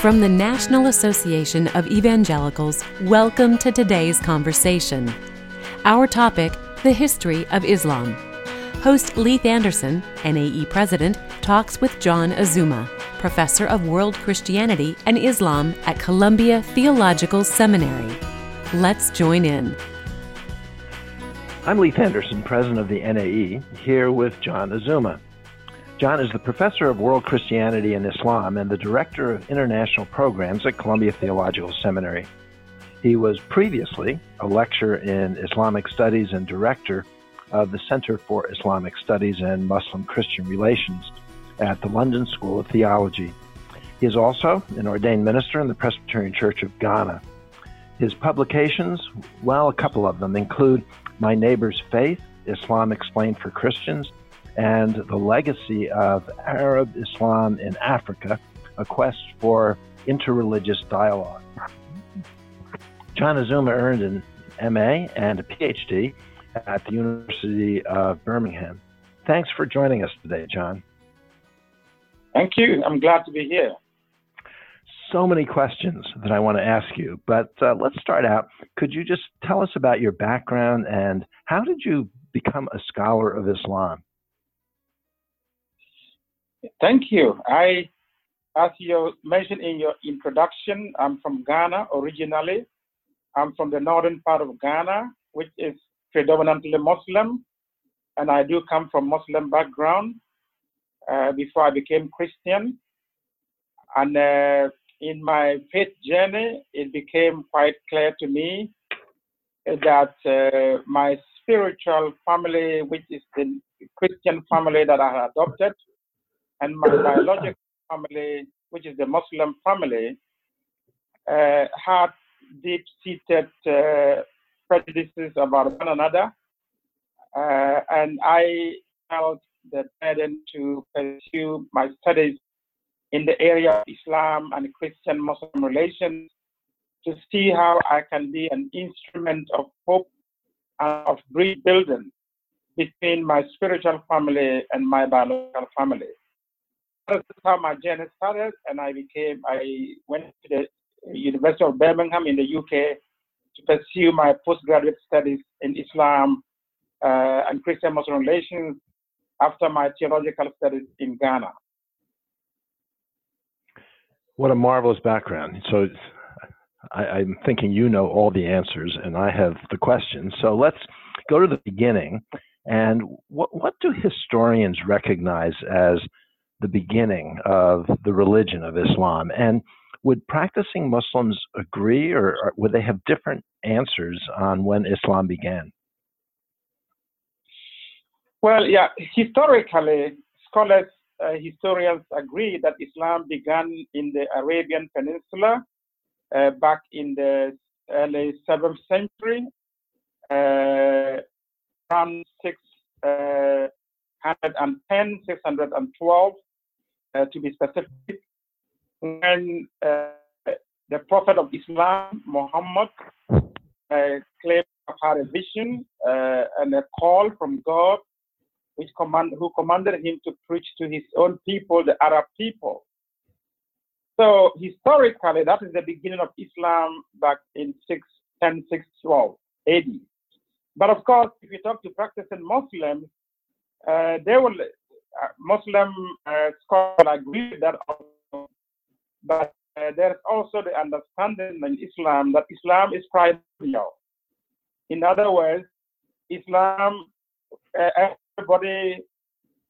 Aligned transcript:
From 0.00 0.18
the 0.18 0.30
National 0.30 0.86
Association 0.86 1.68
of 1.68 1.86
Evangelicals, 1.86 2.82
welcome 3.02 3.58
to 3.58 3.70
today's 3.70 4.18
conversation. 4.18 5.12
Our 5.84 6.06
topic 6.06 6.54
the 6.82 6.90
history 6.90 7.46
of 7.48 7.66
Islam. 7.66 8.14
Host 8.80 9.18
Leith 9.18 9.44
Anderson, 9.44 10.02
NAE 10.24 10.64
President, 10.70 11.18
talks 11.42 11.82
with 11.82 12.00
John 12.00 12.32
Azumah, 12.32 12.88
Professor 13.18 13.66
of 13.66 13.86
World 13.86 14.14
Christianity 14.14 14.96
and 15.04 15.18
Islam 15.18 15.74
at 15.84 15.98
Columbia 15.98 16.62
Theological 16.62 17.44
Seminary. 17.44 18.16
Let's 18.72 19.10
join 19.10 19.44
in. 19.44 19.76
I'm 21.66 21.78
Leith 21.78 21.98
Anderson, 21.98 22.42
President 22.42 22.78
of 22.78 22.88
the 22.88 23.00
NAE, 23.00 23.60
here 23.76 24.10
with 24.10 24.40
John 24.40 24.70
Azumah. 24.70 25.20
John 26.00 26.18
is 26.18 26.32
the 26.32 26.38
Professor 26.38 26.88
of 26.88 26.98
World 26.98 27.24
Christianity 27.24 27.92
and 27.92 28.06
Islam 28.06 28.56
and 28.56 28.70
the 28.70 28.78
Director 28.78 29.34
of 29.34 29.50
International 29.50 30.06
Programs 30.06 30.64
at 30.64 30.78
Columbia 30.78 31.12
Theological 31.12 31.74
Seminary. 31.82 32.26
He 33.02 33.16
was 33.16 33.38
previously 33.38 34.18
a 34.40 34.46
lecturer 34.46 34.96
in 34.96 35.36
Islamic 35.36 35.88
Studies 35.88 36.32
and 36.32 36.46
Director 36.46 37.04
of 37.52 37.70
the 37.70 37.78
Center 37.86 38.16
for 38.16 38.50
Islamic 38.50 38.96
Studies 38.96 39.42
and 39.42 39.68
Muslim 39.68 40.04
Christian 40.04 40.46
Relations 40.46 41.12
at 41.58 41.82
the 41.82 41.88
London 41.88 42.24
School 42.24 42.60
of 42.60 42.66
Theology. 42.68 43.34
He 44.00 44.06
is 44.06 44.16
also 44.16 44.62
an 44.78 44.86
ordained 44.86 45.26
minister 45.26 45.60
in 45.60 45.68
the 45.68 45.74
Presbyterian 45.74 46.32
Church 46.32 46.62
of 46.62 46.78
Ghana. 46.78 47.20
His 47.98 48.14
publications, 48.14 49.06
well, 49.42 49.68
a 49.68 49.74
couple 49.74 50.06
of 50.06 50.18
them, 50.18 50.34
include 50.34 50.82
My 51.18 51.34
Neighbor's 51.34 51.82
Faith, 51.92 52.22
Islam 52.46 52.90
Explained 52.90 53.36
for 53.36 53.50
Christians, 53.50 54.10
and 54.56 54.94
the 55.08 55.16
legacy 55.16 55.90
of 55.90 56.28
Arab 56.44 56.94
Islam 56.96 57.58
in 57.58 57.76
Africa, 57.78 58.38
a 58.78 58.84
quest 58.84 59.18
for 59.38 59.78
interreligious 60.06 60.88
dialogue. 60.88 61.42
John 63.14 63.36
Azumah 63.36 63.72
earned 63.72 64.02
an 64.02 64.22
MA 64.72 65.06
and 65.16 65.40
a 65.40 65.42
PhD 65.42 66.14
at 66.54 66.84
the 66.86 66.92
University 66.92 67.84
of 67.86 68.24
Birmingham. 68.24 68.80
Thanks 69.26 69.48
for 69.56 69.66
joining 69.66 70.02
us 70.02 70.10
today, 70.22 70.46
John. 70.52 70.82
Thank 72.32 72.52
you. 72.56 72.82
I'm 72.84 73.00
glad 73.00 73.24
to 73.26 73.30
be 73.30 73.46
here. 73.48 73.74
So 75.12 75.26
many 75.26 75.44
questions 75.44 76.06
that 76.22 76.30
I 76.30 76.38
want 76.38 76.56
to 76.58 76.64
ask 76.64 76.96
you, 76.96 77.20
but 77.26 77.52
uh, 77.60 77.74
let's 77.74 78.00
start 78.00 78.24
out. 78.24 78.48
Could 78.76 78.92
you 78.92 79.02
just 79.02 79.22
tell 79.44 79.60
us 79.60 79.70
about 79.74 80.00
your 80.00 80.12
background 80.12 80.86
and 80.86 81.26
how 81.46 81.64
did 81.64 81.80
you 81.84 82.08
become 82.32 82.68
a 82.72 82.78
scholar 82.86 83.30
of 83.30 83.48
Islam? 83.48 84.02
Thank 86.80 87.10
you. 87.10 87.40
I, 87.46 87.88
as 88.56 88.70
you 88.78 89.12
mentioned 89.24 89.62
in 89.62 89.78
your 89.80 89.94
introduction, 90.04 90.92
I'm 90.98 91.20
from 91.20 91.44
Ghana 91.44 91.88
originally. 91.94 92.64
I'm 93.36 93.54
from 93.54 93.70
the 93.70 93.80
northern 93.80 94.20
part 94.20 94.42
of 94.42 94.60
Ghana, 94.60 95.10
which 95.32 95.50
is 95.58 95.74
predominantly 96.12 96.76
Muslim, 96.76 97.44
and 98.16 98.30
I 98.30 98.42
do 98.42 98.62
come 98.68 98.88
from 98.90 99.08
Muslim 99.08 99.48
background 99.50 100.16
uh, 101.10 101.32
before 101.32 101.66
I 101.66 101.70
became 101.70 102.10
Christian. 102.12 102.78
And 103.96 104.16
uh, 104.16 104.70
in 105.00 105.22
my 105.24 105.58
faith 105.72 105.92
journey, 106.04 106.62
it 106.74 106.92
became 106.92 107.44
quite 107.52 107.74
clear 107.88 108.14
to 108.20 108.26
me 108.26 108.70
that 109.66 110.14
uh, 110.26 110.82
my 110.86 111.18
spiritual 111.40 112.12
family, 112.26 112.82
which 112.82 113.04
is 113.10 113.22
the 113.36 113.58
Christian 113.96 114.42
family 114.50 114.84
that 114.84 115.00
I 115.00 115.26
adopted, 115.26 115.72
and 116.60 116.76
my 116.78 116.88
biological 116.88 117.54
family, 117.90 118.46
which 118.70 118.86
is 118.86 118.96
the 118.96 119.06
Muslim 119.06 119.54
family, 119.64 120.16
uh, 121.30 121.64
had 121.84 122.10
deep-seated 122.62 123.48
uh, 123.66 124.22
prejudices 124.68 125.32
about 125.36 125.78
one 125.78 125.88
another, 125.88 126.32
uh, 127.36 127.80
and 127.90 128.18
I 128.22 128.74
felt 129.08 129.40
the 129.72 129.84
burden 130.00 130.42
to 130.54 130.86
pursue 130.94 131.66
my 131.72 131.88
studies 132.00 132.38
in 133.12 133.26
the 133.26 133.40
area 133.40 133.72
of 133.72 133.84
Islam 133.86 134.50
and 134.54 134.72
Christian-Muslim 134.74 135.64
relations 135.64 136.30
to 137.04 137.14
see 137.30 137.50
how 137.50 137.80
I 137.88 138.02
can 138.12 138.30
be 138.30 138.48
an 138.50 138.70
instrument 138.72 139.48
of 139.56 139.66
hope 139.86 140.10
and 140.80 141.06
of 141.06 141.18
bridge 141.30 141.62
building 141.64 142.10
between 142.76 143.24
my 143.24 143.44
spiritual 143.54 144.02
family 144.08 144.64
and 144.72 144.86
my 144.86 145.06
biological 145.06 145.66
family 145.76 146.06
that's 147.08 147.22
how 147.44 147.60
my 147.60 147.74
journey 147.82 148.04
started, 148.16 148.52
and 148.66 148.80
I 148.80 148.92
became. 148.92 149.42
I 149.46 149.94
went 150.06 150.24
to 150.46 150.48
the 150.48 151.18
University 151.18 151.64
of 151.64 151.78
Birmingham 151.78 152.26
in 152.26 152.36
the 152.36 152.56
UK 152.56 152.98
to 153.56 153.62
pursue 153.66 154.12
my 154.12 154.34
postgraduate 154.44 154.96
studies 155.06 155.40
in 155.60 155.76
Islam 155.76 156.42
uh, 157.04 157.42
and 157.48 157.62
Christian 157.62 157.94
Muslim 157.94 158.18
relations 158.18 158.76
after 159.42 159.68
my 159.68 159.90
theological 159.98 160.48
studies 160.56 160.86
in 160.98 161.16
Ghana. 161.16 161.50
What 164.36 164.50
a 164.50 164.54
marvelous 164.54 164.98
background. 165.04 165.56
So 165.70 165.86
I, 166.92 167.20
am 167.20 167.36
thinking 167.44 167.72
you 167.72 167.88
know 167.88 168.06
all 168.06 168.30
the 168.30 168.46
answers, 168.46 168.96
and 169.04 169.16
I 169.16 169.30
have 169.30 169.54
the 169.70 169.76
questions. 169.76 170.32
So 170.40 170.56
let's 170.56 170.78
go 171.28 171.40
to 171.40 171.46
the 171.46 171.60
beginning. 171.64 172.20
And 172.66 173.02
what, 173.28 173.54
what 173.54 173.74
do 173.80 173.92
historians 173.92 174.78
recognize 174.86 175.52
as 175.70 175.98
the 176.60 176.68
beginning 176.68 177.38
of 177.44 177.86
the 178.04 178.12
religion 178.12 178.64
of 178.64 178.76
Islam? 178.76 179.30
And 179.36 179.62
would 180.02 180.26
practicing 180.28 180.88
Muslims 180.88 181.38
agree, 181.56 182.12
or, 182.12 182.52
would 182.56 182.72
they 182.72 182.82
have 182.82 183.04
different 183.04 183.44
answers 183.64 184.20
on 184.36 184.64
when 184.64 184.86
Islam 184.86 185.26
began? 185.26 185.72
Well, 188.42 188.66
yeah, 188.66 188.88
historically, 189.14 190.16
scholars, 190.48 190.90
uh, 191.22 191.32
historians 191.38 192.00
agree 192.16 192.58
that 192.62 192.76
Islam 192.80 193.26
began 193.28 193.86
in 193.92 194.12
the 194.14 194.26
Arabian 194.34 194.88
Peninsula 194.96 195.62
uh, 196.34 196.50
back 196.52 196.80
in 196.92 197.14
the 197.14 197.54
early 197.90 198.40
7th 198.48 198.78
century, 198.88 199.46
uh, 200.30 201.20
around 201.92 202.24
610, 202.42 205.20
612 205.26 206.32
uh, 206.32 206.36
to 207.14 207.40
be 207.40 207.52
specific, 207.52 208.20
when 209.00 209.68
uh, 209.84 210.10
the 210.88 210.98
Prophet 211.08 211.38
of 211.38 211.50
Islam, 211.52 212.22
Muhammad, 212.26 212.88
uh, 213.90 214.20
claimed 214.42 214.64
have 215.02 215.18
a 215.18 215.24
vision 215.24 215.84
uh, 216.06 216.44
and 216.58 216.74
a 216.74 216.84
call 216.98 217.30
from 217.38 217.62
God, 217.64 217.98
which 218.76 218.88
command, 218.96 219.32
who 219.38 219.50
commanded 219.56 220.04
him 220.04 220.20
to 220.24 220.32
preach 220.48 220.66
to 220.78 220.88
his 220.88 221.02
own 221.16 221.38
people, 221.46 221.84
the 221.84 221.96
Arab 222.02 222.24
people. 222.36 222.84
So 224.18 224.52
historically, 224.58 225.44
that 225.44 225.62
is 225.62 225.72
the 225.72 225.82
beginning 225.82 226.20
of 226.20 226.28
Islam 226.38 227.02
back 227.20 227.38
in 227.54 227.74
610, 227.88 228.64
612 228.70 229.36
AD. 229.68 230.00
But 230.76 230.90
of 230.90 231.04
course, 231.04 231.30
if 231.42 231.50
you 231.50 231.58
talk 231.62 231.82
to 231.82 231.90
practicing 231.90 232.44
Muslims, 232.44 233.06
uh, 233.86 234.18
they 234.24 234.36
will 234.36 234.54
uh, 234.60 234.64
Muslim 235.38 235.92
uh, 236.26 236.50
scholars 236.64 237.20
agree 237.20 237.54
that, 237.60 237.76
but 239.24 239.52
uh, 239.76 239.90
there's 239.96 240.16
also 240.30 240.62
the 240.62 240.72
understanding 240.78 241.60
in 241.64 241.78
Islam 241.88 242.32
that 242.32 242.44
Islam 242.50 242.92
is 242.94 243.04
primordial. 243.10 243.92
In 244.90 245.04
other 245.04 245.30
words, 245.30 245.64
Islam, 246.30 247.06
everybody 248.38 248.98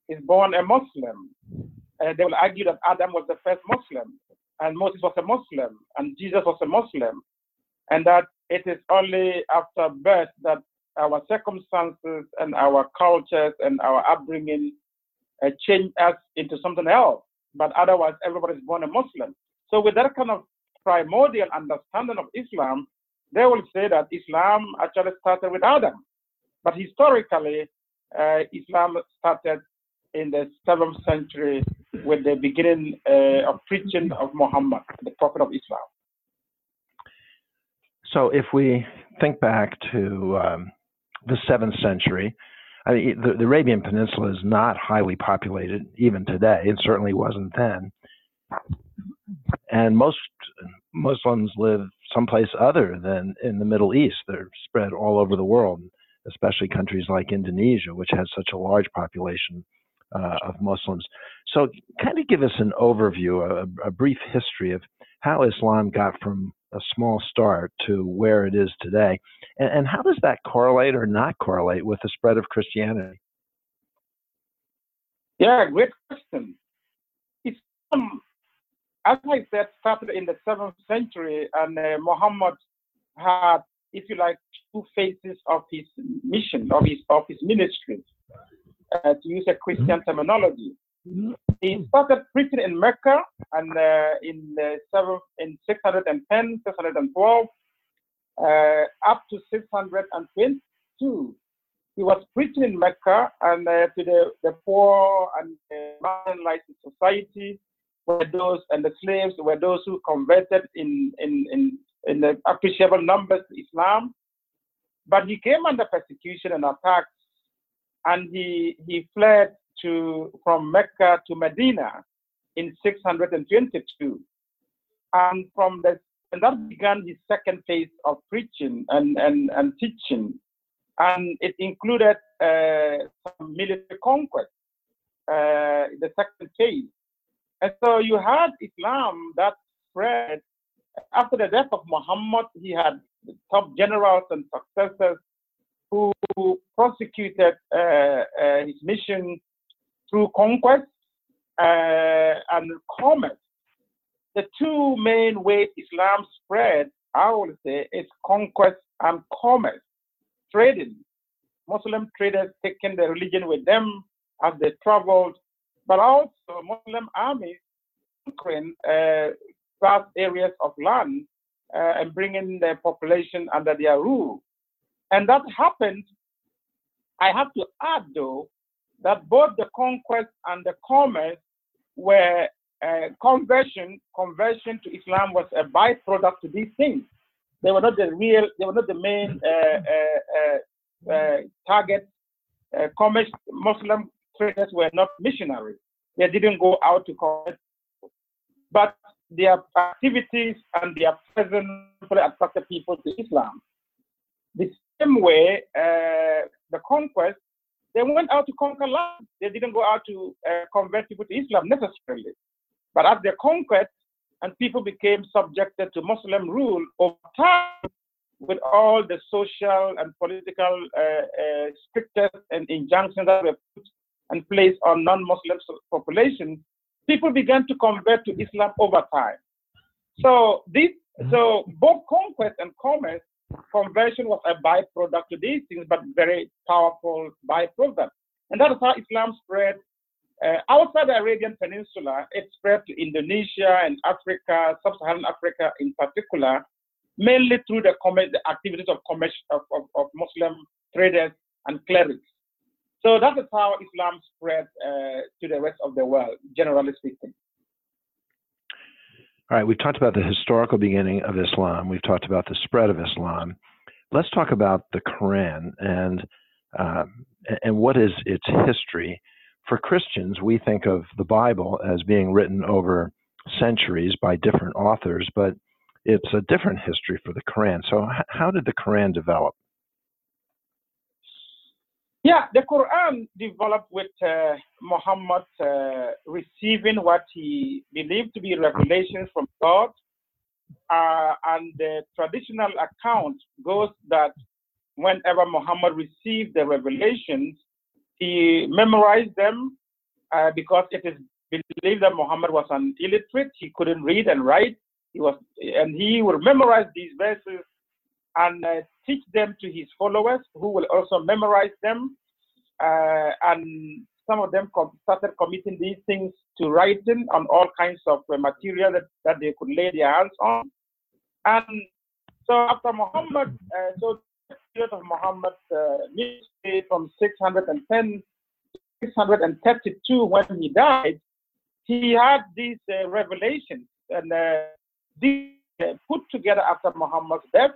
is 0.09 0.19
born 0.27 0.55
a 0.55 0.63
Muslim. 0.63 1.31
they 2.17 2.25
will 2.25 2.35
argue 2.35 2.65
that 2.65 2.79
Adam 2.89 3.13
was 3.13 3.25
the 3.29 3.37
first 3.45 3.61
Muslim, 3.69 4.19
and 4.61 4.77
Moses 4.77 5.01
was 5.03 5.13
a 5.17 5.23
Muslim, 5.23 5.79
and 5.99 6.17
Jesus 6.19 6.43
was 6.45 6.59
a 6.63 6.67
Muslim, 6.67 7.23
and 7.91 8.05
that 8.07 8.25
it 8.49 8.63
is 8.67 8.79
only 8.91 9.43
after 9.55 9.89
birth 9.95 10.29
that 10.43 10.59
our 10.99 11.23
circumstances 11.29 12.25
and 12.41 12.55
our 12.55 12.89
cultures 12.99 13.55
and 13.61 13.81
our 13.81 14.05
upbringing 14.11 14.73
uh, 15.45 15.51
change 15.67 15.93
us 16.01 16.15
into 16.37 16.57
something 16.63 16.87
else. 16.89 17.23
But 17.55 17.73
otherwise, 17.73 18.15
everybody's 18.25 18.63
born 18.65 18.85
a 18.85 18.87
Muslim. 18.87 19.35
So 19.69 19.81
with 19.81 19.95
that 19.97 20.15
kind 20.15 20.31
of 20.31 20.45
primordial 20.85 21.49
understanding 21.55 22.19
of 22.19 22.27
Islam, 22.35 22.87
they 23.33 23.45
will 23.45 23.63
say 23.73 23.89
that 23.89 24.09
Islam 24.11 24.75
actually 24.83 25.13
started 25.21 25.51
with 25.51 25.65
Adam. 25.65 26.05
But 26.65 26.75
historically, 26.77 27.69
uh, 28.19 28.41
Islam 28.53 28.97
started 29.19 29.61
in 30.15 30.31
the 30.31 30.51
seventh 30.67 30.97
century 31.09 31.63
with 32.05 32.25
the 32.25 32.35
beginning 32.35 33.01
uh, 33.09 33.49
of 33.49 33.61
preaching 33.67 34.11
of 34.13 34.31
Muhammad, 34.35 34.83
the 35.03 35.13
prophet 35.13 35.43
of 35.43 35.49
Islam. 35.49 35.87
So 38.13 38.31
if 38.31 38.47
we 38.53 38.85
think 39.21 39.39
back 39.41 39.79
to 39.93 40.39
um, 40.39 40.73
the 41.27 41.37
seventh 41.47 41.75
century, 41.81 42.35
I 42.87 42.95
mean, 42.95 43.21
the, 43.21 43.35
the 43.39 43.45
Arabian 43.45 43.83
Peninsula 43.83 44.31
is 44.33 44.39
not 44.45 44.77
highly 44.77 45.17
populated 45.17 45.83
even 45.99 46.25
today. 46.27 46.63
It 46.65 46.79
certainly 46.83 47.13
wasn't 47.15 47.53
then. 47.57 47.93
and 49.71 49.97
most 49.97 50.19
Muslims 50.95 51.53
live 51.57 51.83
someplace 52.15 52.49
other 52.59 52.99
than 53.03 53.35
in 53.43 53.59
the 53.59 53.65
Middle 53.65 53.95
East. 53.95 54.17
They're 54.27 54.49
spread 54.67 54.93
all 54.93 55.19
over 55.19 55.37
the 55.37 55.45
world, 55.45 55.83
especially 56.29 56.69
countries 56.69 57.07
like 57.09 57.33
Indonesia, 57.33 57.95
which 57.95 58.11
has 58.13 58.29
such 58.37 58.51
a 58.53 58.59
large 58.59 58.87
population 58.95 59.65
uh, 60.15 60.37
of 60.43 60.61
Muslims. 60.61 61.05
So, 61.53 61.69
kind 62.03 62.19
of 62.19 62.29
give 62.29 62.43
us 62.43 62.53
an 62.59 62.73
overview, 62.81 63.49
a, 63.49 63.89
a, 63.89 63.91
brief 63.91 64.19
history 64.33 64.73
of 64.73 64.83
how 65.21 65.43
Islam 65.43 65.91
got 65.91 66.21
from 66.23 66.53
a 66.73 66.79
small 66.95 67.23
start 67.31 67.73
to 67.87 68.07
where 68.07 68.47
it 68.47 68.55
is 68.55 68.71
today, 68.81 69.19
and, 69.59 69.71
and 69.71 69.87
how 69.87 70.03
does 70.03 70.19
that 70.23 70.39
correlate 70.47 70.95
or 70.95 71.07
not 71.07 71.37
correlate 71.39 71.85
with 71.85 71.99
the 72.03 72.11
spread 72.15 72.39
of 72.39 72.45
Christianity? 72.49 73.21
Yeah, 75.39 75.67
great 75.73 75.91
question. 76.09 76.55
Islam, 77.45 78.21
as 79.07 79.19
I 79.25 79.47
said, 79.51 79.69
started 79.81 80.11
in 80.11 80.27
the 80.27 80.37
seventh 80.45 80.75
century, 80.87 81.49
and 81.55 81.79
uh, 81.79 81.99
Muhammad 82.01 82.55
had, 83.17 83.59
if 83.93 84.05
you 84.09 84.17
like, 84.17 84.39
two 84.73 84.85
phases 84.95 85.39
of 85.47 85.63
his 85.71 85.87
mission, 86.23 86.71
of 86.71 86.85
his 86.85 86.99
of 87.09 87.25
his 87.29 87.39
ministry 87.43 88.05
uh, 88.95 89.15
to 89.15 89.29
use 89.29 89.45
a 89.49 89.55
Christian 89.55 89.87
mm-hmm. 89.87 90.11
terminology. 90.11 90.73
Mm-hmm. 91.09 91.33
He 91.61 91.87
started 91.89 92.25
preaching 92.33 92.61
in 92.61 92.79
Mecca 92.79 93.23
and 93.53 93.77
uh, 93.77 94.11
in 94.23 94.55
the 94.57 94.79
seven, 94.95 95.19
in 95.39 95.59
610, 95.67 96.61
612, 96.67 97.47
uh, 98.39 98.85
up 99.11 99.23
to 99.31 99.39
622. 99.53 101.35
He 101.97 102.03
was 102.03 102.23
preaching 102.35 102.65
in 102.65 102.79
Mecca 102.79 103.31
and 103.43 103.67
uh, 103.67 103.89
to 103.99 104.05
the, 104.05 104.31
the 104.43 104.53
poor 104.65 105.29
and 105.39 105.57
marginalized 106.03 106.61
society 106.85 107.61
were 108.07 108.25
those 108.33 108.61
and 108.71 108.85
the 108.85 108.93
slaves 109.03 109.35
were 109.39 109.59
those 109.59 109.81
who 109.87 110.01
converted 110.07 110.63
in 110.75 111.13
in 111.19 111.47
in, 111.53 111.79
in 112.07 112.21
the 112.21 112.41
appreciable 112.47 113.03
numbers 113.03 113.43
to 113.49 113.61
Islam. 113.61 114.15
But 115.07 115.27
he 115.27 115.37
came 115.39 115.67
under 115.67 115.85
persecution 115.87 116.53
and 116.53 116.65
attacks 116.65 117.20
and 118.07 118.29
he, 118.31 118.77
he 118.87 119.09
fled 119.15 119.53
to, 119.83 120.33
from 120.45 120.71
Mecca 120.71 121.23
to 121.27 121.35
Medina 121.35 122.05
in 122.57 122.77
622. 122.83 124.21
And 125.13 125.47
from 125.55 125.81
the, 125.83 125.99
and 126.33 126.43
that 126.43 126.69
began 126.69 127.07
his 127.07 127.17
second 127.29 127.63
phase 127.67 127.89
of 128.05 128.19
preaching 128.29 128.85
and, 128.91 129.19
and, 129.19 129.51
and 129.51 129.73
teaching. 129.81 130.35
And 130.99 131.37
it 131.41 131.55
included 131.59 132.17
uh, 132.41 132.99
some 133.39 133.55
military 133.57 133.99
conquest, 134.03 134.49
uh, 135.29 135.89
the 136.01 136.11
second 136.17 136.51
phase. 136.57 136.85
And 137.63 137.73
so 137.85 137.99
you 137.99 138.17
had 138.19 138.51
Islam 138.61 139.33
that 139.37 139.55
spread. 139.91 140.41
After 141.15 141.37
the 141.37 141.49
death 141.49 141.69
of 141.73 141.81
Muhammad, 141.87 142.47
he 142.61 142.71
had 142.71 143.01
top 143.51 143.77
generals 143.77 144.25
and 144.31 144.45
successors 144.55 145.19
who 145.91 146.13
prosecuted 146.77 147.55
uh, 147.75 147.79
uh, 147.79 148.67
his 148.67 148.77
mission 148.83 149.41
through 150.09 150.29
conquest 150.37 150.87
uh, 151.61 152.35
and 152.53 152.71
commerce. 152.99 153.39
The 154.35 154.45
two 154.59 154.97
main 154.97 155.43
ways 155.43 155.69
Islam 155.77 156.27
spread, 156.43 156.91
I 157.15 157.33
would 157.33 157.57
say, 157.67 157.89
is 157.93 158.07
conquest 158.25 158.77
and 159.03 159.21
commerce, 159.41 159.83
trading. 160.53 160.97
Muslim 161.69 162.09
traders 162.17 162.51
taking 162.65 162.97
the 162.97 163.09
religion 163.09 163.47
with 163.47 163.65
them 163.65 164.05
as 164.45 164.55
they 164.61 164.73
traveled, 164.83 165.37
but 165.87 165.99
also 165.99 166.63
Muslim 166.65 167.09
armies 167.15 167.59
conquering 168.25 168.75
uh, 168.89 169.29
vast 169.81 170.09
areas 170.17 170.53
of 170.61 170.73
land 170.83 171.25
uh, 171.75 171.95
and 171.97 172.15
bringing 172.15 172.59
the 172.61 172.79
population 172.83 173.49
under 173.53 173.75
their 173.77 174.01
rule. 174.01 174.43
And 175.11 175.29
that 175.29 175.43
happened. 175.57 176.05
I 177.21 177.33
have 177.33 177.53
to 177.55 177.67
add, 177.83 178.05
though, 178.15 178.49
that 179.03 179.29
both 179.29 179.51
the 179.57 179.67
conquest 179.75 180.29
and 180.47 180.65
the 180.65 180.75
commerce 180.87 181.37
were 181.97 182.49
uh, 182.85 183.09
conversion. 183.21 184.01
Conversion 184.15 184.81
to 184.85 184.97
Islam 184.97 185.33
was 185.33 185.47
a 185.57 185.65
byproduct 185.65 186.41
to 186.43 186.49
these 186.49 186.69
things. 186.77 187.03
They 187.63 187.71
were 187.71 187.81
not 187.81 187.97
the 187.97 188.15
real. 188.15 188.49
They 188.59 188.65
were 188.65 188.73
not 188.73 188.87
the 188.87 188.95
main 188.95 189.41
uh, 189.45 189.81
uh, 189.95 191.11
uh, 191.11 191.13
uh 191.13 191.37
target. 191.67 192.09
commerce 192.97 193.29
Muslim 193.51 194.11
traders 194.37 194.71
were 194.73 194.91
not 194.95 195.09
missionaries. 195.21 195.77
They 196.17 196.29
didn't 196.29 196.59
go 196.59 196.79
out 196.83 197.05
to 197.07 197.15
convert, 197.15 197.59
but 198.73 198.97
their 199.31 199.63
activities 199.77 200.57
and 200.81 200.97
their 200.97 201.17
presence 201.35 201.69
attracted 202.11 202.69
people 202.69 202.97
to 202.97 203.11
Islam. 203.23 203.63
The 204.57 204.71
same 205.01 205.21
way, 205.21 205.63
uh, 205.77 206.47
the 206.71 206.81
conquest, 206.87 207.39
they 207.95 208.03
went 208.03 208.31
out 208.31 208.47
to 208.47 208.53
conquer 208.59 208.87
land. 208.87 209.27
They 209.41 209.49
didn't 209.49 209.73
go 209.73 209.85
out 209.85 210.03
to 210.07 210.35
uh, 210.49 210.65
convert 210.73 211.09
people 211.09 211.25
to 211.25 211.35
Islam 211.35 211.69
necessarily. 211.69 212.33
But 212.95 213.07
as 213.07 213.19
they 213.25 213.31
conquered 213.41 213.89
and 214.43 214.57
people 214.59 214.83
became 214.83 215.25
subjected 215.37 215.93
to 215.95 216.03
Muslim 216.03 216.49
rule 216.49 216.85
over 216.99 217.17
time, 217.37 217.91
with 218.41 218.59
all 218.65 219.07
the 219.07 219.21
social 219.31 219.95
and 219.99 220.13
political 220.19 220.89
uh, 220.97 221.01
uh, 221.01 221.67
strictures 221.89 222.43
and 222.51 222.69
injunctions 222.71 223.27
that 223.27 223.45
were 223.45 223.59
put 223.75 223.85
and 224.31 224.49
placed 224.49 224.79
on 224.87 225.05
non-Muslim 225.05 225.59
populations, 225.91 226.59
people 227.07 227.31
began 227.33 227.67
to 227.67 227.75
convert 227.77 228.25
to 228.25 228.33
Islam 228.41 228.73
over 228.79 229.03
time. 229.13 229.37
So 230.21 230.65
this, 230.73 230.91
so 231.31 231.65
both 231.79 232.03
conquest 232.09 232.55
and 232.59 232.71
commerce 232.81 233.21
conversion 233.75 234.29
was 234.29 234.41
a 234.47 234.55
byproduct 234.63 235.29
to 235.33 235.39
these 235.41 235.63
things, 235.69 235.87
but 235.89 236.01
very 236.15 236.51
powerful 236.69 237.31
byproduct. 237.49 238.11
And 238.51 238.61
that 238.61 238.73
is 238.73 238.79
how 238.81 238.95
Islam 238.95 239.37
spread 239.45 239.77
uh, 240.45 240.59
outside 240.69 241.09
the 241.09 241.17
Arabian 241.17 241.57
Peninsula. 241.63 242.27
It 242.33 242.49
spread 242.57 242.83
to 242.87 243.01
Indonesia 243.01 243.81
and 243.85 243.99
Africa, 244.05 244.77
sub-Saharan 244.83 245.25
Africa 245.25 245.73
in 245.81 245.95
particular, 245.99 246.65
mainly 247.19 247.59
through 247.67 247.83
the, 247.83 247.93
the 248.33 248.41
activities 248.51 248.87
of, 248.89 248.99
of, 249.11 249.61
of, 249.73 249.83
of, 249.95 250.07
Muslim 250.15 250.65
traders 250.97 251.33
and 251.67 251.79
clerics. 251.87 252.25
So 253.03 253.19
that 253.21 253.39
is 253.39 253.45
how 253.53 253.75
Islam 253.81 254.21
spread 254.37 254.67
uh, 254.85 255.21
to 255.41 255.49
the 255.49 255.61
rest 255.61 255.79
of 255.85 255.95
the 255.95 256.05
world, 256.05 256.37
generally 256.57 256.93
speaking. 256.97 257.33
All 259.51 259.57
right, 259.57 259.67
we've 259.67 259.79
talked 259.79 259.97
about 259.97 260.15
the 260.15 260.23
historical 260.23 260.79
beginning 260.79 261.23
of 261.23 261.37
Islam. 261.37 261.89
We've 261.89 262.03
talked 262.03 262.25
about 262.25 262.47
the 262.49 262.57
spread 262.63 262.89
of 262.89 263.01
Islam. 263.01 263.57
Let's 264.13 264.31
talk 264.31 264.53
about 264.53 264.85
the 264.93 265.01
Quran 265.01 265.73
and 265.81 266.25
uh, 266.79 267.05
and 267.65 267.77
what 267.77 267.97
is 267.97 268.13
its 268.27 268.45
history. 268.65 269.21
For 269.67 269.77
Christians, 269.77 270.41
we 270.41 270.59
think 270.59 270.87
of 270.87 271.03
the 271.19 271.25
Bible 271.25 271.81
as 271.85 272.01
being 272.05 272.33
written 272.33 272.65
over 272.65 273.11
centuries 273.59 274.15
by 274.23 274.37
different 274.37 274.77
authors, 274.77 275.29
but 275.35 275.55
it's 276.05 276.33
a 276.33 276.43
different 276.43 276.79
history 276.79 277.21
for 277.25 277.33
the 277.33 277.43
Quran. 277.49 277.81
So, 277.91 278.07
how 278.29 278.53
did 278.53 278.67
the 278.67 278.73
Quran 278.73 279.13
develop? 279.13 279.57
Yeah, 282.23 282.47
the 282.53 282.61
Quran 282.61 283.29
developed 283.39 283.91
with 283.91 284.11
uh, 284.23 284.57
Muhammad 284.83 285.45
uh, 285.59 286.13
receiving 286.27 286.97
what 286.97 287.25
he 287.33 287.83
believed 287.95 288.35
to 288.35 288.41
be 288.41 288.55
revelations 288.57 289.29
from 289.33 289.49
God. 289.63 289.91
Uh, 290.91 291.35
and 291.49 291.73
the 291.79 292.03
traditional 292.15 292.71
account 292.87 293.37
goes 293.65 293.89
that 294.09 294.33
whenever 294.97 295.47
Muhammad 295.47 295.95
received 295.95 296.55
the 296.55 296.67
revelations, 296.67 297.57
he 298.17 298.67
memorized 298.69 299.35
them 299.37 299.79
uh, 300.33 300.51
because 300.55 300.85
it 300.91 301.01
is 301.05 301.15
believed 301.81 302.03
that 302.03 302.15
Muhammad 302.15 302.51
was 302.51 302.67
an 302.71 302.95
illiterate. 303.01 303.51
He 303.59 303.73
couldn't 303.75 304.03
read 304.03 304.29
and 304.29 304.45
write. 304.45 304.77
He 305.15 305.21
was, 305.21 305.37
and 305.59 305.95
he 305.95 306.21
would 306.21 306.43
memorize 306.43 306.87
these 306.95 307.13
verses 307.19 307.65
and 308.37 308.65
uh, 308.65 308.81
teach 309.07 309.25
them 309.35 309.57
to 309.61 309.71
his 309.71 309.87
followers 309.99 310.41
who 310.55 310.69
will 310.69 310.87
also 310.93 311.19
memorize 311.21 311.75
them. 311.83 312.17
Uh, 312.83 313.31
and 313.43 314.03
some 314.29 314.41
of 314.41 314.53
them 314.53 314.71
com- 314.75 314.99
started 315.03 315.33
committing 315.39 315.77
these 315.81 315.99
things 316.07 316.33
to 316.59 316.69
writing 316.69 317.27
on 317.33 317.47
all 317.47 317.69
kinds 317.79 318.01
of 318.07 318.21
uh, 318.33 318.39
material 318.39 318.93
that, 318.93 319.05
that 319.25 319.37
they 319.41 319.53
could 319.59 319.69
lay 319.77 319.91
their 319.93 320.13
hands 320.13 320.31
on. 320.41 320.71
And 321.45 321.83
so 322.47 322.55
after 322.55 322.93
Muhammad, 322.93 323.59
uh, 323.77 323.93
so 323.99 324.21
the 324.49 324.57
period 324.75 324.93
of 324.93 325.03
Muhammad's 325.05 325.57
uh, 325.75 326.07
ministry 326.15 326.85
from 326.89 327.11
610 327.19 328.23
632 329.03 330.25
when 330.25 330.45
he 330.61 330.69
died, 330.69 331.21
he 331.85 332.13
had 332.13 332.43
these 332.55 332.79
uh, 332.93 333.09
revelations 333.09 333.87
and 334.11 334.33
uh, 334.33 334.65
these 335.21 335.53
put 336.09 336.21
together 336.31 336.61
after 336.61 336.93
Muhammad's 336.97 337.45
death 337.53 337.71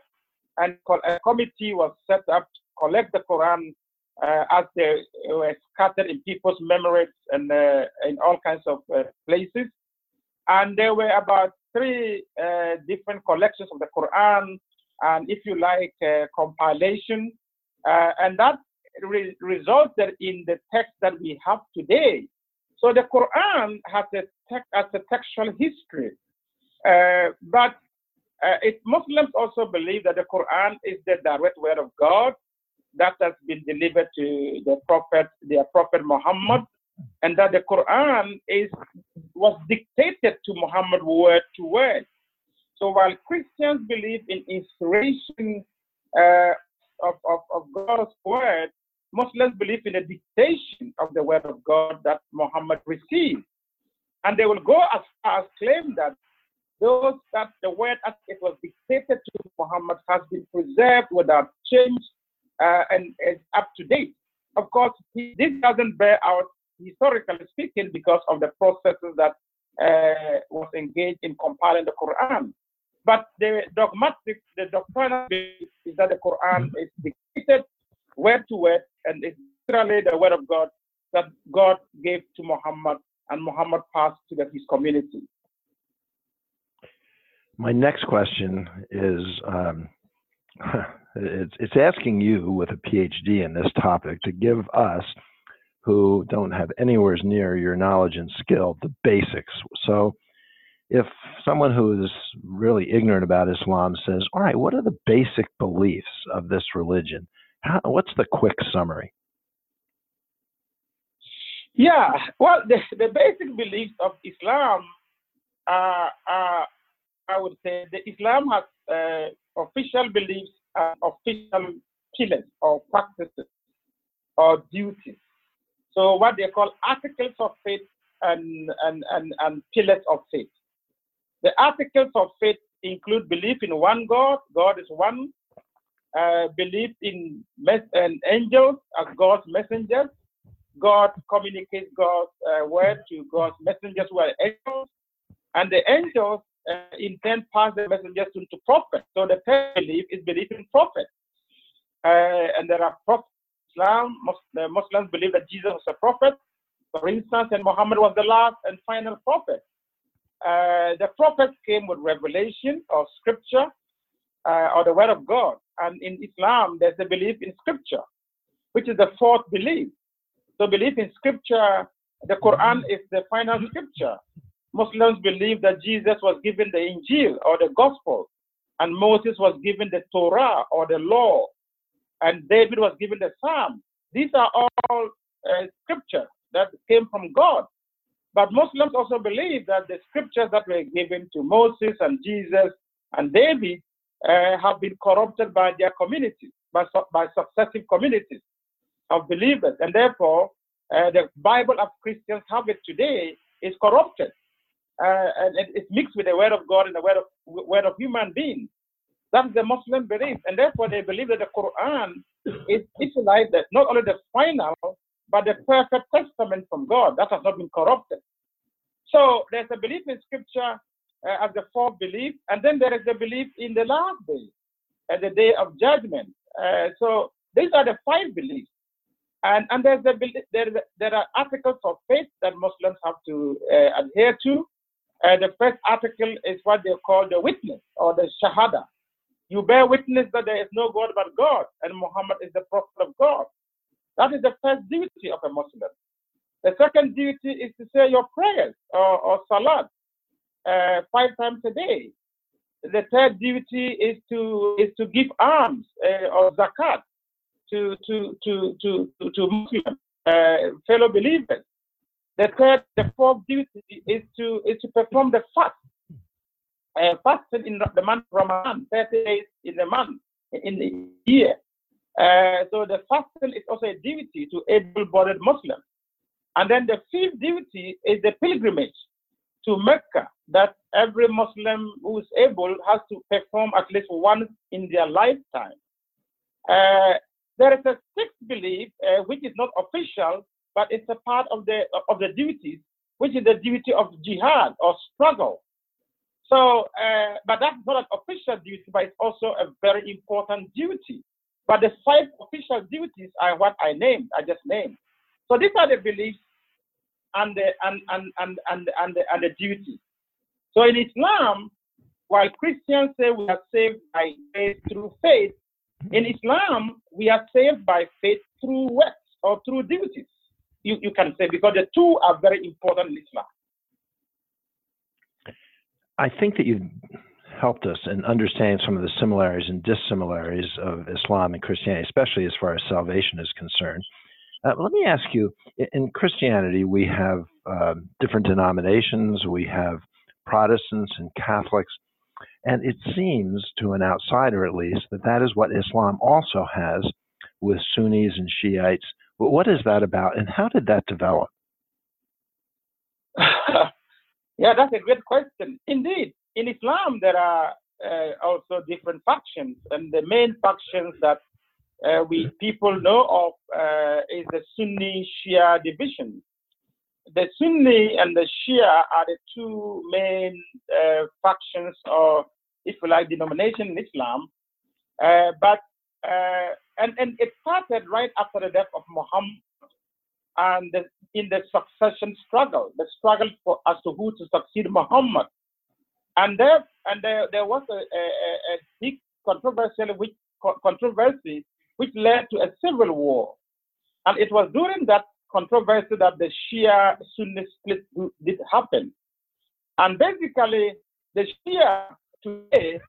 and 0.58 0.76
a 1.04 1.20
committee 1.20 1.74
was 1.74 1.92
set 2.06 2.22
up 2.28 2.48
to 2.54 2.60
collect 2.78 3.12
the 3.12 3.22
Quran 3.30 3.74
uh, 4.22 4.44
as 4.50 4.64
they 4.76 5.02
were 5.28 5.56
scattered 5.72 6.06
in 6.06 6.20
people's 6.22 6.58
memories 6.60 7.08
and 7.32 7.50
uh, 7.50 7.84
in 8.08 8.18
all 8.24 8.38
kinds 8.44 8.62
of 8.66 8.78
uh, 8.94 9.04
places. 9.28 9.68
And 10.48 10.76
there 10.76 10.94
were 10.94 11.10
about 11.10 11.52
three 11.76 12.24
uh, 12.40 12.76
different 12.86 13.24
collections 13.24 13.68
of 13.72 13.78
the 13.80 13.88
Quran, 13.96 14.58
and 15.02 15.30
if 15.30 15.40
you 15.44 15.58
like, 15.58 15.94
compilation, 16.36 17.32
uh, 17.88 18.12
and 18.20 18.38
that 18.38 18.58
re- 19.02 19.36
resulted 19.40 20.14
in 20.20 20.44
the 20.46 20.58
text 20.72 20.92
that 21.00 21.18
we 21.20 21.40
have 21.44 21.60
today. 21.76 22.26
So 22.78 22.92
the 22.92 23.06
Quran 23.12 23.80
has 23.86 24.04
a, 24.14 24.22
te- 24.48 24.70
has 24.72 24.86
a 24.94 25.00
textual 25.10 25.52
history, 25.58 26.12
uh, 26.88 27.32
but 27.42 27.74
uh, 28.42 28.56
it, 28.62 28.80
Muslims 28.84 29.30
also 29.34 29.66
believe 29.66 30.04
that 30.04 30.16
the 30.16 30.24
Quran 30.32 30.76
is 30.84 30.98
the 31.06 31.16
direct 31.24 31.58
word 31.58 31.78
of 31.78 31.90
God 31.98 32.34
that 32.96 33.14
has 33.20 33.32
been 33.46 33.62
delivered 33.66 34.08
to 34.16 34.60
the 34.64 34.76
prophet, 34.86 35.28
their 35.42 35.64
prophet 35.64 36.04
Muhammad, 36.04 36.62
and 37.22 37.36
that 37.38 37.52
the 37.52 37.62
Quran 37.70 38.40
is 38.48 38.70
was 39.34 39.58
dictated 39.68 40.36
to 40.44 40.54
Muhammad 40.54 41.02
word 41.02 41.42
to 41.56 41.64
word. 41.64 42.06
So 42.76 42.90
while 42.90 43.14
Christians 43.26 43.86
believe 43.88 44.22
in 44.28 44.44
inspiration 44.48 45.64
uh, 46.16 46.54
of, 47.02 47.14
of, 47.28 47.40
of 47.54 47.62
God's 47.74 48.12
word, 48.24 48.70
Muslims 49.12 49.54
believe 49.58 49.82
in 49.86 49.94
the 49.94 50.00
dictation 50.00 50.92
of 50.98 51.14
the 51.14 51.22
word 51.22 51.44
of 51.44 51.62
God 51.64 52.00
that 52.04 52.20
Muhammad 52.32 52.80
received. 52.86 53.44
And 54.24 54.36
they 54.36 54.46
will 54.46 54.60
go 54.60 54.80
as 54.94 55.02
far 55.22 55.40
as 55.40 55.46
claim 55.58 55.94
that 55.96 56.14
those 56.80 57.14
that 57.32 57.50
the 57.62 57.70
word 57.70 57.98
as 58.06 58.14
it 58.28 58.38
was 58.42 58.56
dictated 58.62 59.18
to 59.24 59.50
Muhammad 59.58 59.98
has 60.08 60.22
been 60.30 60.46
preserved 60.52 61.08
without 61.10 61.50
change 61.72 62.00
uh, 62.62 62.84
and 62.90 63.14
is 63.26 63.38
up 63.56 63.70
to 63.76 63.84
date. 63.84 64.14
Of 64.56 64.70
course, 64.70 64.92
this 65.14 65.52
doesn't 65.62 65.98
bear 65.98 66.18
out 66.24 66.44
historically 66.82 67.46
speaking 67.50 67.90
because 67.92 68.20
of 68.28 68.40
the 68.40 68.50
processes 68.58 69.14
that 69.16 69.32
uh, 69.82 70.40
was 70.50 70.68
engaged 70.76 71.18
in 71.22 71.36
compiling 71.40 71.84
the 71.84 71.92
Quran. 72.00 72.52
But 73.04 73.26
the 73.38 73.62
dogmatic, 73.76 74.42
the 74.56 74.66
doctrinal 74.72 75.26
is 75.30 75.94
that 75.96 76.08
the 76.10 76.18
Quran 76.24 76.70
is 76.80 76.88
dictated 77.02 77.64
word 78.16 78.44
to 78.48 78.56
word 78.56 78.80
and 79.04 79.24
it's 79.24 79.38
literally 79.68 80.02
the 80.08 80.16
word 80.16 80.32
of 80.32 80.46
God 80.48 80.68
that 81.12 81.26
God 81.52 81.76
gave 82.02 82.22
to 82.36 82.42
Muhammad 82.42 82.98
and 83.30 83.42
Muhammad 83.42 83.80
passed 83.94 84.20
to 84.28 84.34
the, 84.34 84.48
his 84.52 84.62
community. 84.68 85.22
My 87.56 87.72
next 87.72 88.04
question 88.06 88.68
is 88.90 89.22
um, 89.46 89.88
it's, 91.16 91.52
it's 91.60 91.76
asking 91.76 92.20
you 92.20 92.50
with 92.50 92.70
a 92.70 92.88
PhD 92.88 93.44
in 93.44 93.54
this 93.54 93.70
topic 93.80 94.20
to 94.22 94.32
give 94.32 94.58
us 94.74 95.04
who 95.82 96.24
don't 96.30 96.50
have 96.50 96.70
anywhere 96.78 97.16
near 97.22 97.56
your 97.56 97.76
knowledge 97.76 98.16
and 98.16 98.30
skill 98.38 98.78
the 98.82 98.92
basics. 99.04 99.52
So 99.84 100.14
if 100.90 101.06
someone 101.44 101.74
who 101.74 102.04
is 102.04 102.10
really 102.42 102.90
ignorant 102.90 103.24
about 103.24 103.50
Islam 103.50 103.94
says, 104.06 104.24
all 104.32 104.40
right, 104.40 104.56
what 104.56 104.74
are 104.74 104.82
the 104.82 104.96
basic 105.06 105.46
beliefs 105.58 106.06
of 106.32 106.48
this 106.48 106.62
religion? 106.74 107.26
How, 107.60 107.80
what's 107.84 108.10
the 108.16 108.26
quick 108.30 108.56
summary? 108.72 109.12
Yeah, 111.74 112.12
well, 112.38 112.62
the, 112.68 112.78
the 112.96 113.08
basic 113.14 113.56
beliefs 113.56 113.94
of 114.00 114.12
Islam 114.24 114.84
are, 115.66 116.10
are 116.26 116.66
I 117.28 117.40
would 117.40 117.56
say, 117.62 117.86
the 117.90 118.08
Islam 118.08 118.48
has 118.48 118.64
uh, 118.92 119.60
official 119.60 120.10
beliefs 120.10 120.50
and 120.76 120.96
official 121.02 121.74
pillars 122.16 122.44
or 122.60 122.82
practices 122.90 123.46
or 124.36 124.62
duties. 124.72 125.16
So 125.92 126.16
what 126.16 126.36
they 126.36 126.48
call 126.48 126.72
articles 126.86 127.34
of 127.38 127.52
faith 127.64 127.82
and, 128.22 128.70
and, 128.82 129.04
and, 129.10 129.32
and 129.40 129.62
pillars 129.72 130.02
of 130.10 130.20
faith. 130.30 130.48
The 131.42 131.52
articles 131.58 132.10
of 132.14 132.28
faith 132.40 132.56
include 132.82 133.28
belief 133.28 133.58
in 133.62 133.76
one 133.76 134.06
God, 134.06 134.38
God 134.54 134.78
is 134.78 134.86
one, 134.88 135.28
uh, 136.18 136.48
belief 136.56 136.90
in 137.02 137.44
mes- 137.58 137.90
and 137.92 138.20
angels 138.30 138.76
as 139.00 139.06
God's 139.16 139.44
messengers. 139.46 140.08
God 140.78 141.10
communicates 141.30 141.90
God's 141.96 142.30
uh, 142.48 142.66
word 142.66 142.98
to 143.08 143.24
God's 143.30 143.56
messengers 143.60 144.06
who 144.10 144.18
are 144.18 144.32
angels, 144.40 144.88
and 145.54 145.70
the 145.70 145.88
angels 145.90 146.40
uh, 146.70 146.96
in 146.98 147.18
turn 147.24 147.44
pass 147.52 147.72
the 147.76 147.88
messengers 147.88 148.26
to, 148.34 148.56
prophets. 148.64 149.06
So 149.16 149.26
the 149.26 149.40
third 149.46 149.74
belief 149.74 150.04
is 150.10 150.24
belief 150.24 150.48
in 150.50 150.64
prophets. 150.70 151.10
Uh, 152.04 152.48
and 152.58 152.68
there 152.68 152.82
are 152.82 152.96
prophets. 153.04 153.28
Islam, 153.76 154.16
Muslims 154.70 155.10
believe 155.10 155.32
that 155.32 155.48
Jesus 155.50 155.72
was 155.72 155.82
a 155.88 155.94
prophet, 155.94 156.34
for 156.92 157.08
instance, 157.08 157.48
and 157.50 157.64
Muhammad 157.64 157.98
was 157.98 158.12
the 158.14 158.22
last 158.22 158.56
and 158.64 158.78
final 158.86 159.16
prophet. 159.24 159.64
Uh, 160.46 160.94
the 161.00 161.08
prophets 161.16 161.54
came 161.66 161.86
with 161.86 161.98
revelation 161.98 162.82
or 162.88 163.06
scripture 163.18 163.66
uh, 164.48 164.68
or 164.76 164.84
the 164.84 164.92
word 164.92 165.10
of 165.10 165.26
God. 165.26 165.56
And 165.80 166.00
in 166.02 166.18
Islam, 166.22 166.76
there's 166.78 166.94
a 167.00 167.04
belief 167.04 167.36
in 167.40 167.52
scripture, 167.60 168.04
which 168.72 168.88
is 168.88 168.96
the 168.96 169.10
fourth 169.18 169.42
belief. 169.50 169.88
So, 170.58 170.66
belief 170.66 170.98
in 170.98 171.10
scripture, 171.14 171.88
the 172.28 172.36
Quran 172.36 172.82
is 172.88 173.00
the 173.10 173.22
final 173.28 173.58
scripture. 173.68 174.16
Muslims 174.74 175.18
believe 175.22 175.62
that 175.62 175.82
Jesus 175.82 176.16
was 176.20 176.40
given 176.42 176.68
the 176.72 176.78
Injil 176.78 177.36
or 177.46 177.56
the 177.58 177.72
Gospel, 177.76 178.28
and 178.80 178.94
Moses 178.94 179.36
was 179.38 179.58
given 179.62 179.88
the 179.90 180.02
Torah 180.10 180.64
or 180.72 180.86
the 180.88 180.98
law, 180.98 181.46
and 182.20 182.48
David 182.48 182.80
was 182.80 182.94
given 182.98 183.20
the 183.20 183.30
Psalm. 183.40 183.82
These 184.12 184.30
are 184.34 184.50
all 184.54 185.08
uh, 185.48 185.66
scripture 185.82 186.26
that 186.52 186.68
came 186.88 187.06
from 187.08 187.32
God. 187.32 187.64
But 188.34 188.52
Muslims 188.52 188.92
also 188.96 189.20
believe 189.20 189.64
that 189.66 189.86
the 189.86 189.98
scriptures 190.08 190.48
that 190.50 190.66
were 190.66 190.82
given 190.82 191.28
to 191.34 191.42
Moses 191.42 191.96
and 192.00 192.18
Jesus 192.24 192.72
and 193.16 193.32
David 193.32 193.80
uh, 194.28 194.58
have 194.58 194.80
been 194.80 194.96
corrupted 195.00 195.54
by 195.54 195.72
their 195.78 195.92
communities, 196.00 196.50
by, 196.72 196.84
by 197.12 197.26
successive 197.38 197.86
communities 197.88 198.40
of 199.10 199.28
believers. 199.28 199.76
And 199.78 199.94
therefore, 199.94 200.50
uh, 200.92 201.12
the 201.12 201.28
Bible 201.36 201.76
of 201.80 201.88
Christians 202.02 202.42
have 202.48 202.68
it 202.68 202.80
today 202.84 203.36
is 203.62 203.74
corrupted. 203.80 204.30
Uh, 205.02 205.28
and 205.38 205.56
it's 205.74 205.90
mixed 205.90 206.16
with 206.16 206.26
the 206.26 206.36
word 206.36 206.52
of 206.52 206.66
God 206.68 206.86
and 206.86 206.94
the 206.94 207.00
word 207.00 207.16
of, 207.16 207.24
word 207.46 207.84
of 207.84 207.94
human 207.98 208.32
beings. 208.32 208.68
That's 209.32 209.52
the 209.54 209.64
Muslim 209.64 210.06
belief. 210.06 210.38
And 210.46 210.56
therefore, 210.56 210.88
they 210.88 211.00
believe 211.00 211.28
that 211.28 211.40
the 211.40 211.48
Quran 211.56 212.22
is, 212.68 212.82
like, 213.16 213.50
that 213.50 213.66
not 213.72 213.88
only 213.88 214.02
the 214.02 214.18
final, 214.32 214.76
but 215.30 215.44
the 215.44 215.54
perfect 215.66 216.04
testament 216.14 216.66
from 216.70 216.86
God 216.86 217.16
that 217.16 217.28
has 217.30 217.40
not 217.42 217.56
been 217.58 217.70
corrupted. 217.74 218.18
So 219.08 219.44
there's 219.50 219.66
a 219.72 219.76
belief 219.76 220.02
in 220.06 220.20
Scripture 220.22 220.80
uh, 221.28 221.44
as 221.44 221.50
the 221.54 221.64
fourth 221.72 221.98
belief, 221.98 222.34
and 222.48 222.62
then 222.62 222.78
there 222.78 222.94
is 222.94 223.04
the 223.04 223.14
belief 223.14 223.48
in 223.58 223.74
the 223.74 223.84
last 223.84 224.18
day, 224.26 224.46
at 225.10 225.20
the 225.20 225.30
day 225.30 225.54
of 225.54 225.78
judgment. 225.80 226.28
Uh, 226.60 226.88
so 226.98 227.32
these 227.56 227.70
are 227.74 227.84
the 227.84 227.96
five 228.04 228.34
beliefs, 228.34 228.70
and 229.42 229.66
and 229.70 229.84
there's 229.84 230.02
the 230.04 230.14
there 230.52 230.70
there 230.98 231.14
are 231.14 231.26
articles 231.36 231.78
of 231.84 231.96
faith 232.08 232.26
that 232.42 232.54
Muslims 232.56 232.96
have 233.04 233.16
to 233.26 233.58
uh, 233.72 233.90
adhere 234.02 234.36
to. 234.44 234.68
Uh, 235.24 235.36
the 235.36 235.54
first 235.58 235.78
article 235.88 236.34
is 236.44 236.60
what 236.64 236.82
they 236.84 236.90
call 237.04 237.26
the 237.28 237.40
witness 237.40 237.80
or 237.96 238.14
the 238.14 238.28
shahada. 238.42 238.84
You 239.48 239.62
bear 239.62 239.86
witness 239.86 240.26
that 240.32 240.44
there 240.44 240.60
is 240.60 240.68
no 240.72 240.90
God 240.90 241.10
but 241.14 241.34
God, 241.36 241.64
and 241.82 241.96
Muhammad 241.96 242.38
is 242.42 242.50
the 242.54 242.62
prophet 242.70 242.98
of 243.00 243.16
God. 243.18 243.46
That 244.18 244.32
is 244.32 244.42
the 244.42 244.54
first 244.62 244.82
duty 244.90 245.30
of 245.32 245.38
a 245.44 245.48
Muslim. 245.48 245.90
The 246.62 246.74
second 246.78 247.14
duty 247.14 247.50
is 247.50 247.72
to 247.78 247.86
say 247.94 248.08
your 248.08 248.26
prayers 248.36 248.74
or, 248.90 249.18
or 249.18 249.40
salat 249.48 249.88
uh, 250.66 251.02
five 251.12 251.30
times 251.40 251.60
a 251.66 251.70
day. 251.70 252.10
The 252.82 253.06
third 253.10 253.38
duty 253.38 253.88
is 253.92 254.18
to 254.30 254.76
is 254.78 254.90
to 254.98 255.06
give 255.06 255.28
alms 255.40 255.86
uh, 256.04 256.28
or 256.28 256.52
zakat 256.52 257.02
to 257.70 257.96
to 258.06 258.36
to 258.44 258.76
to 258.82 259.10
to, 259.22 259.30
to 259.34 259.82
uh, 260.26 260.56
fellow 260.86 261.08
believers. 261.08 261.64
The 262.36 262.48
third, 262.58 262.82
the 262.96 263.12
fourth 263.16 263.42
duty 263.48 264.02
is 264.06 264.22
to 264.38 264.60
is 264.66 264.80
to 264.82 264.88
perform 264.88 265.30
the 265.30 265.42
fast. 265.54 265.74
Uh, 267.00 267.14
fasting 267.24 267.66
in 267.66 267.80
the 267.96 268.02
month 268.02 268.24
Ramadan, 268.30 268.86
30 268.92 269.24
days 269.24 269.42
in 269.64 269.74
the 269.74 269.84
month, 269.84 270.20
in 270.52 270.78
the 270.78 271.08
year. 271.26 271.56
Uh, 272.18 272.64
so 272.70 272.86
the 272.86 273.02
fasting 273.08 273.56
is 273.56 273.64
also 273.68 273.86
a 273.86 273.98
duty 273.98 274.46
to 274.52 274.62
able-bodied 274.68 275.40
Muslims. 275.40 275.82
And 276.54 276.70
then 276.70 276.86
the 276.86 277.02
fifth 277.10 277.40
duty 277.40 277.98
is 278.04 278.22
the 278.22 278.32
pilgrimage 278.40 278.94
to 279.64 279.76
Mecca 279.76 280.28
that 280.48 280.76
every 280.94 281.26
Muslim 281.26 281.92
who 282.02 282.20
is 282.20 282.26
able 282.36 282.76
has 282.86 283.00
to 283.10 283.20
perform 283.30 283.72
at 283.76 283.90
least 283.90 284.06
once 284.10 284.48
in 284.70 284.88
their 284.92 285.08
lifetime. 285.08 285.78
Uh, 286.68 287.14
there 287.58 287.72
is 287.74 287.84
a 287.86 287.98
sixth 288.16 288.36
belief, 288.46 288.90
uh, 289.06 289.22
which 289.24 289.40
is 289.42 289.52
not 289.56 289.70
official, 289.78 290.46
but 290.74 290.88
it's 290.90 291.08
a 291.08 291.14
part 291.16 291.46
of 291.50 291.66
the 291.66 291.82
of 292.08 292.18
the 292.18 292.28
duties, 292.36 292.78
which 293.18 293.36
is 293.36 293.44
the 293.44 293.54
duty 293.62 293.92
of 293.92 294.14
jihad 294.24 294.74
or 294.80 294.96
struggle. 295.12 295.62
So, 296.46 296.88
uh, 297.00 297.36
but 297.46 297.58
that's 297.60 297.76
not 297.86 298.04
an 298.04 298.06
official 298.12 298.58
duty, 298.64 298.84
but 298.92 299.04
it's 299.04 299.16
also 299.18 299.54
a 299.58 299.72
very 299.80 300.10
important 300.10 300.72
duty. 300.74 301.22
But 301.66 301.80
the 301.80 301.90
five 302.04 302.26
official 302.40 302.82
duties 302.90 303.30
are 303.40 303.56
what 303.56 303.74
I 303.80 303.92
named, 303.94 304.28
I 304.36 304.42
just 304.42 304.60
named. 304.66 304.96
So 305.48 305.58
these 305.58 305.70
are 305.78 305.88
the 305.88 306.02
beliefs 306.02 306.38
and 307.34 307.56
the 307.56 307.68
and 307.84 308.00
and 308.10 308.32
and 308.38 308.58
and 308.70 308.88
and 308.98 309.14
the, 309.14 309.22
and 309.32 309.42
the 309.42 309.50
duties. 309.58 309.98
So 310.72 310.82
in 310.84 310.96
Islam, 310.96 311.70
while 312.28 312.50
Christians 312.50 313.10
say 313.18 313.30
we 313.30 313.48
are 313.48 313.60
saved 313.72 314.00
by 314.12 314.32
faith 314.54 314.78
through 314.90 315.14
faith, 315.22 315.52
in 316.12 316.26
Islam, 316.26 317.00
we 317.12 317.30
are 317.30 317.46
saved 317.54 317.86
by 317.86 318.04
faith 318.20 318.40
through 318.60 318.88
works 318.92 319.16
or 319.42 319.60
through 319.64 319.84
duties. 319.84 320.26
You, 320.84 320.96
you 321.02 321.10
can 321.10 321.34
say, 321.38 321.48
because 321.50 321.74
the 321.74 321.86
two 321.94 322.18
are 322.22 322.38
very 322.40 322.64
important 322.64 323.10
in 323.10 323.18
Islam. 323.18 323.46
I 326.18 326.28
think 326.28 326.56
that 326.56 326.66
you've 326.66 326.82
helped 327.60 327.86
us 327.86 327.98
in 328.06 328.24
understanding 328.24 328.78
some 328.84 328.96
of 328.96 329.02
the 329.02 329.10
similarities 329.18 329.68
and 329.68 329.82
dissimilarities 329.82 330.70
of 330.80 331.08
Islam 331.08 331.54
and 331.54 331.62
Christianity, 331.62 332.06
especially 332.06 332.44
as 332.46 332.52
far 332.60 332.74
as 332.74 332.82
salvation 332.88 333.40
is 333.40 333.50
concerned. 333.58 334.04
Uh, 334.64 334.72
let 334.78 334.92
me 334.92 335.04
ask 335.06 335.22
you 335.32 335.52
in 335.92 336.10
Christianity, 336.14 336.84
we 336.84 337.06
have 337.06 337.44
uh, 337.66 337.94
different 338.20 338.46
denominations, 338.46 339.44
we 339.46 339.64
have 339.66 339.98
Protestants 340.46 341.12
and 341.18 341.30
Catholics, 341.36 341.92
and 342.64 342.84
it 342.84 342.96
seems 343.14 343.64
to 343.78 343.92
an 343.92 344.02
outsider 344.02 344.64
at 344.66 344.74
least 344.74 345.02
that 345.10 345.24
that 345.24 345.42
is 345.42 345.54
what 345.54 345.70
Islam 345.70 346.18
also 346.20 346.66
has 346.74 347.04
with 347.60 347.78
Sunnis 347.94 348.32
and 348.36 348.48
Shiites. 348.60 349.04
But 349.38 349.50
what 349.50 349.68
is 349.68 349.80
that 349.84 350.02
about, 350.02 350.38
and 350.38 350.48
how 350.48 350.68
did 350.68 350.86
that 350.86 351.04
develop? 351.06 351.48
yeah, 353.38 354.74
that's 354.76 354.92
a 354.92 354.98
great 355.00 355.24
question. 355.24 355.80
Indeed, 355.88 356.34
in 356.54 356.68
Islam, 356.68 357.18
there 357.20 357.36
are 357.36 357.74
uh, 358.04 358.30
also 358.42 358.82
different 358.88 359.22
factions, 359.24 359.76
and 359.90 360.12
the 360.12 360.22
main 360.26 360.54
factions 360.62 361.14
that 361.20 361.38
uh, 362.06 362.22
we 362.28 362.50
people 362.60 363.00
know 363.00 363.24
of 363.24 363.52
uh, 363.76 364.20
is 364.30 364.46
the 364.52 364.60
Sunni 364.76 365.28
Shia 365.40 365.82
division. 365.82 366.42
The 367.34 367.46
Sunni 367.58 368.16
and 368.18 368.36
the 368.36 368.46
Shia 368.46 369.02
are 369.14 369.24
the 369.26 369.38
two 369.54 370.02
main 370.10 370.62
uh, 370.92 371.24
factions, 371.42 371.96
or 372.10 372.46
if 372.84 372.96
you 373.02 373.08
like, 373.08 373.28
denomination 373.30 373.88
in 373.88 373.98
Islam. 373.98 374.48
Uh, 375.22 375.52
but 375.60 375.80
uh, 376.28 376.74
and 376.98 377.12
and 377.18 377.36
it 377.38 377.52
started 377.60 378.08
right 378.08 378.30
after 378.38 378.60
the 378.60 378.70
death 378.70 378.92
of 378.94 379.02
Muhammad 379.08 379.62
and 380.56 380.92
the, 380.92 381.04
in 381.34 381.48
the 381.48 381.60
succession 381.70 382.36
struggle, 382.46 382.92
the 382.96 383.06
struggle 383.18 383.50
for 383.64 383.78
as 383.88 383.96
to 384.04 384.12
who 384.12 384.32
to 384.38 384.46
succeed 384.54 384.90
Muhammad. 384.90 385.46
And 386.36 386.58
there, 386.58 386.84
and 387.06 387.22
there, 387.22 387.48
there 387.52 387.64
was 387.64 387.82
a, 387.90 387.94
a, 387.94 387.96
a 387.96 388.78
big 389.00 389.14
controversy 389.44 390.02
which, 390.16 390.34
controversy 390.82 391.64
which 391.96 392.10
led 392.14 392.46
to 392.50 392.58
a 392.58 392.72
civil 392.84 393.12
war. 393.14 393.54
And 394.26 394.38
it 394.38 394.50
was 394.50 394.70
during 394.72 395.06
that 395.06 395.24
controversy 395.50 396.16
that 396.18 396.38
the 396.38 396.50
Shia 396.72 397.16
Sunni 397.36 397.66
split 397.78 398.04
did 398.44 398.58
happen. 398.70 399.12
And 399.98 400.18
basically, 400.18 400.94
the 401.34 401.46
Shia 401.66 402.06
today 402.42 403.00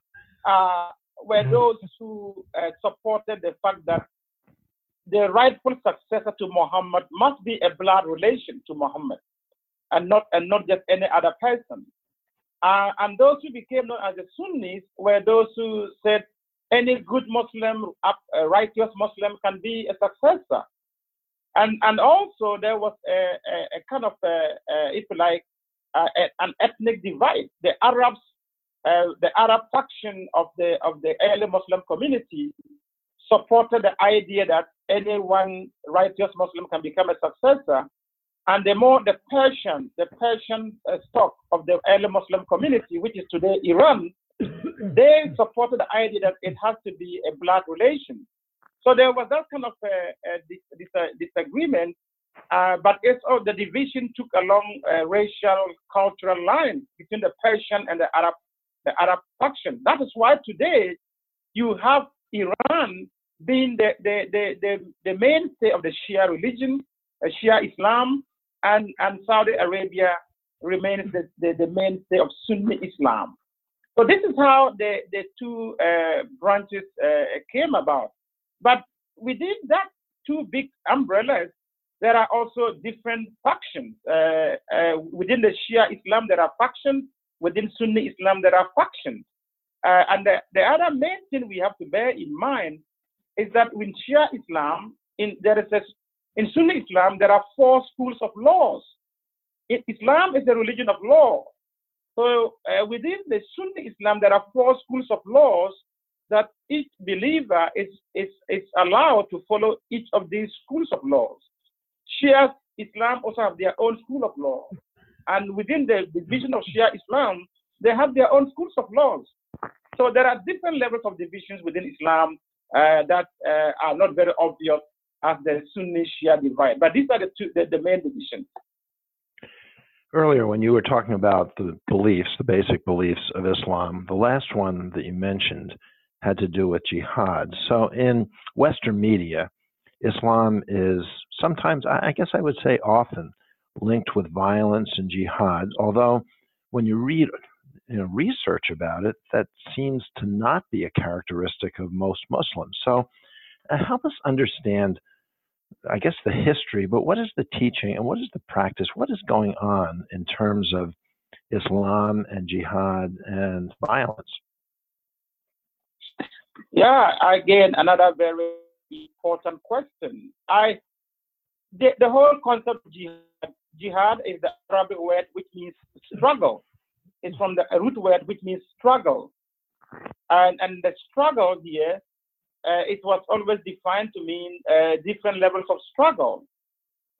uh, 0.48 0.90
were 1.26 1.36
mm-hmm. 1.42 1.50
those 1.52 1.76
who 1.98 2.44
uh, 2.56 2.70
supported 2.84 3.40
the 3.42 3.54
fact 3.62 3.84
that 3.86 4.06
the 5.08 5.28
rightful 5.30 5.74
successor 5.86 6.32
to 6.38 6.48
Muhammad 6.48 7.04
must 7.12 7.42
be 7.44 7.58
a 7.62 7.74
blood 7.74 8.04
relation 8.06 8.60
to 8.66 8.74
Muhammad 8.74 9.18
and 9.92 10.08
not, 10.08 10.26
and 10.32 10.48
not 10.48 10.66
just 10.66 10.82
any 10.88 11.06
other 11.14 11.32
person. 11.40 11.86
Uh, 12.62 12.90
and 12.98 13.16
those 13.18 13.36
who 13.42 13.52
became 13.52 13.86
known 13.86 13.98
as 14.02 14.16
the 14.16 14.24
Sunnis 14.36 14.82
were 14.96 15.20
those 15.24 15.46
who 15.54 15.88
said 16.02 16.24
any 16.72 16.96
good 17.00 17.24
Muslim, 17.28 17.92
uh, 18.02 18.46
righteous 18.46 18.90
Muslim 18.96 19.36
can 19.44 19.60
be 19.62 19.88
a 19.88 19.94
successor. 20.04 20.62
And, 21.54 21.78
and 21.82 22.00
also 22.00 22.58
there 22.60 22.78
was 22.78 22.94
a, 23.08 23.12
a, 23.12 23.56
a 23.76 23.80
kind 23.88 24.04
of, 24.04 24.14
a, 24.24 24.38
if 24.92 25.04
you 25.10 25.16
like, 25.16 25.44
an 25.94 26.52
ethnic 26.60 27.02
divide. 27.02 27.48
The 27.62 27.72
Arabs, 27.82 28.20
uh, 28.86 29.06
the 29.20 29.30
Arab 29.36 29.62
faction 29.72 30.28
of 30.34 30.46
the, 30.56 30.74
of 30.84 31.02
the 31.02 31.14
early 31.22 31.46
Muslim 31.46 31.82
community 31.88 32.52
supported 33.28 33.82
the 33.82 33.92
idea 34.02 34.46
that 34.46 34.66
any 34.88 35.18
one 35.18 35.68
righteous 35.88 36.30
Muslim 36.36 36.66
can 36.72 36.82
become 36.82 37.10
a 37.10 37.14
successor. 37.14 37.84
And 38.48 38.64
the 38.64 38.74
more 38.74 39.00
the 39.04 39.14
Persian, 39.28 39.90
the 39.98 40.06
Persian 40.20 40.72
uh, 40.90 40.98
stock 41.08 41.34
of 41.50 41.66
the 41.66 41.80
early 41.88 42.08
Muslim 42.08 42.44
community, 42.48 42.98
which 42.98 43.18
is 43.18 43.24
today 43.28 43.58
Iran, 43.64 44.12
they 44.40 45.32
supported 45.34 45.80
the 45.80 45.96
idea 45.96 46.20
that 46.20 46.34
it 46.42 46.54
has 46.62 46.76
to 46.86 46.94
be 46.94 47.20
a 47.30 47.34
blood 47.36 47.62
relation. 47.66 48.24
So 48.82 48.94
there 48.94 49.10
was 49.10 49.26
that 49.30 49.46
kind 49.52 49.64
of 49.64 49.72
a, 49.82 49.88
a, 49.88 50.38
dis, 50.48 50.88
a 50.94 51.06
disagreement, 51.18 51.96
uh, 52.52 52.76
but 52.82 52.98
it's 53.02 53.20
oh, 53.28 53.40
the 53.44 53.52
division 53.52 54.12
took 54.14 54.28
along 54.40 54.80
uh, 54.88 55.06
racial, 55.06 55.64
cultural 55.92 56.44
lines 56.46 56.82
between 56.98 57.20
the 57.22 57.32
Persian 57.42 57.86
and 57.88 57.98
the 57.98 58.06
Arab, 58.14 58.34
the 58.86 58.92
Arab 58.98 59.18
faction. 59.38 59.80
That 59.84 60.00
is 60.00 60.10
why 60.14 60.36
today 60.44 60.96
you 61.52 61.76
have 61.82 62.04
Iran 62.32 63.08
being 63.44 63.76
the, 63.76 63.90
the, 64.02 64.22
the, 64.32 64.54
the, 64.62 64.76
the 65.04 65.18
mainstay 65.18 65.70
of 65.72 65.82
the 65.82 65.92
Shia 65.92 66.30
religion, 66.30 66.80
uh, 67.24 67.28
Shia 67.42 67.70
Islam, 67.70 68.24
and, 68.62 68.88
and 68.98 69.18
Saudi 69.26 69.52
Arabia 69.52 70.12
remains 70.62 71.12
the, 71.12 71.28
the, 71.38 71.52
the 71.58 71.66
mainstay 71.66 72.18
of 72.18 72.28
Sunni 72.46 72.76
Islam. 72.76 73.36
So 73.98 74.04
this 74.04 74.20
is 74.28 74.34
how 74.38 74.74
the, 74.78 74.98
the 75.12 75.22
two 75.38 75.76
uh, 75.80 76.24
branches 76.40 76.84
uh, 77.02 77.24
came 77.52 77.74
about. 77.74 78.10
But 78.62 78.82
within 79.16 79.54
that 79.68 79.88
two 80.26 80.46
big 80.50 80.68
umbrellas, 80.90 81.48
there 82.00 82.16
are 82.16 82.28
also 82.32 82.78
different 82.84 83.28
factions. 83.42 83.94
Uh, 84.08 84.56
uh 84.74 84.98
within 85.12 85.40
the 85.40 85.52
Shia 85.64 85.86
Islam, 85.96 86.26
there 86.28 86.40
are 86.40 86.52
factions. 86.58 87.04
Within 87.40 87.70
Sunni 87.78 88.08
Islam, 88.08 88.40
there 88.42 88.54
are 88.54 88.68
factions. 88.74 89.24
Uh, 89.86 90.04
and 90.10 90.26
the, 90.26 90.36
the 90.54 90.62
other 90.62 90.94
main 90.94 91.18
thing 91.30 91.48
we 91.48 91.58
have 91.58 91.76
to 91.78 91.86
bear 91.86 92.10
in 92.10 92.36
mind 92.36 92.80
is 93.36 93.48
that 93.54 93.68
in 93.74 93.92
Shia 94.02 94.26
Islam, 94.34 94.96
in, 95.18 95.36
there 95.42 95.58
is 95.58 95.70
a, 95.72 95.80
in 96.36 96.50
Sunni 96.54 96.82
Islam, 96.88 97.16
there 97.18 97.30
are 97.30 97.44
four 97.54 97.82
schools 97.92 98.16
of 98.22 98.30
laws. 98.36 98.82
In 99.68 99.82
Islam 99.88 100.36
is 100.36 100.44
a 100.48 100.54
religion 100.54 100.88
of 100.88 100.96
law. 101.04 101.44
So 102.18 102.54
uh, 102.68 102.86
within 102.86 103.18
the 103.28 103.40
Sunni 103.54 103.88
Islam, 103.88 104.18
there 104.20 104.32
are 104.32 104.44
four 104.52 104.76
schools 104.84 105.06
of 105.10 105.18
laws 105.26 105.72
that 106.30 106.48
each 106.70 106.88
believer 107.00 107.68
is, 107.76 107.88
is, 108.14 108.28
is 108.48 108.62
allowed 108.78 109.26
to 109.30 109.42
follow 109.46 109.76
each 109.90 110.08
of 110.12 110.30
these 110.30 110.48
schools 110.64 110.88
of 110.92 111.00
laws. 111.04 111.38
Shia 112.22 112.52
Islam 112.78 113.20
also 113.24 113.42
have 113.42 113.58
their 113.58 113.74
own 113.80 113.98
school 114.04 114.24
of 114.24 114.32
law. 114.36 114.66
And 115.28 115.54
within 115.56 115.86
the 115.86 116.06
division 116.12 116.54
of 116.54 116.62
Shia 116.62 116.88
Islam, 116.94 117.46
they 117.80 117.90
have 117.90 118.14
their 118.14 118.32
own 118.32 118.50
schools 118.50 118.72
of 118.76 118.86
laws. 118.92 119.26
So 119.96 120.10
there 120.12 120.26
are 120.26 120.40
different 120.46 120.78
levels 120.78 121.02
of 121.04 121.18
divisions 121.18 121.60
within 121.64 121.84
Islam 121.92 122.38
uh, 122.74 123.02
that 123.08 123.26
uh, 123.46 123.72
are 123.84 123.96
not 123.96 124.14
very 124.14 124.32
obvious 124.38 124.80
as 125.24 125.36
the 125.44 125.62
Sunni 125.74 126.04
Shia 126.04 126.40
divide. 126.42 126.78
But 126.80 126.92
these 126.92 127.08
are 127.10 127.18
the, 127.18 127.30
two, 127.38 127.50
the, 127.54 127.64
the 127.70 127.80
main 127.80 128.02
divisions. 128.02 128.46
Earlier, 130.12 130.46
when 130.46 130.62
you 130.62 130.72
were 130.72 130.82
talking 130.82 131.14
about 131.14 131.56
the 131.56 131.78
beliefs, 131.88 132.30
the 132.38 132.44
basic 132.44 132.84
beliefs 132.84 133.20
of 133.34 133.46
Islam, 133.46 134.06
the 134.08 134.14
last 134.14 134.54
one 134.54 134.90
that 134.94 135.04
you 135.04 135.12
mentioned 135.12 135.74
had 136.22 136.38
to 136.38 136.48
do 136.48 136.68
with 136.68 136.82
jihad. 136.90 137.52
So, 137.68 137.88
in 137.88 138.28
Western 138.54 139.00
media, 139.00 139.50
Islam 140.00 140.62
is 140.68 141.02
sometimes, 141.40 141.84
I 141.86 142.12
guess 142.12 142.28
I 142.32 142.40
would 142.40 142.56
say 142.64 142.78
often, 142.84 143.32
linked 143.80 144.16
with 144.16 144.32
violence 144.32 144.90
and 144.96 145.10
jihad, 145.10 145.68
although 145.78 146.22
when 146.70 146.86
you 146.86 146.96
read 146.96 147.28
you 147.88 147.96
know, 147.96 148.08
research 148.12 148.64
about 148.70 149.04
it, 149.04 149.16
that 149.32 149.46
seems 149.74 150.04
to 150.18 150.26
not 150.26 150.64
be 150.70 150.84
a 150.84 150.90
characteristic 150.90 151.78
of 151.78 151.92
most 151.92 152.20
Muslims. 152.30 152.76
So, 152.84 153.08
uh, 153.70 153.76
help 153.86 154.04
us 154.04 154.12
understand, 154.24 155.00
I 155.90 155.98
guess, 155.98 156.14
the 156.24 156.32
history, 156.32 156.86
but 156.86 157.02
what 157.02 157.18
is 157.18 157.30
the 157.36 157.46
teaching 157.58 157.96
and 157.96 158.04
what 158.04 158.18
is 158.18 158.28
the 158.32 158.42
practice? 158.48 158.88
What 158.94 159.10
is 159.10 159.20
going 159.28 159.54
on 159.60 160.04
in 160.12 160.24
terms 160.24 160.72
of 160.74 160.92
Islam 161.50 162.26
and 162.30 162.48
jihad 162.48 163.16
and 163.26 163.72
violence? 163.86 164.28
Yeah, 166.72 167.10
again, 167.22 167.72
another 167.76 168.12
very 168.16 168.50
important 168.90 169.62
question. 169.62 170.32
I 170.48 170.80
the, 171.78 171.90
the 171.98 172.08
whole 172.08 172.38
concept 172.42 172.86
of 172.86 172.92
jihad, 172.92 173.20
jihad 173.80 174.18
is 174.26 174.40
the 174.42 174.50
Arabic 174.70 174.98
word 174.98 175.26
which 175.32 175.46
means 175.54 175.74
struggle 176.14 176.64
It's 177.22 177.36
from 177.36 177.54
the 177.54 177.64
root 177.78 177.96
word 177.96 178.22
which 178.26 178.42
means 178.42 178.62
struggle. 178.78 179.32
And, 180.30 180.58
and 180.60 180.82
the 180.82 180.92
struggle 181.10 181.56
here, 181.62 182.00
uh, 182.66 182.82
it 182.86 183.00
was 183.04 183.22
always 183.28 183.58
defined 183.64 184.10
to 184.16 184.24
mean 184.24 184.60
uh, 184.70 184.96
different 185.04 185.38
levels 185.38 185.64
of 185.70 185.78
struggle. 185.92 186.44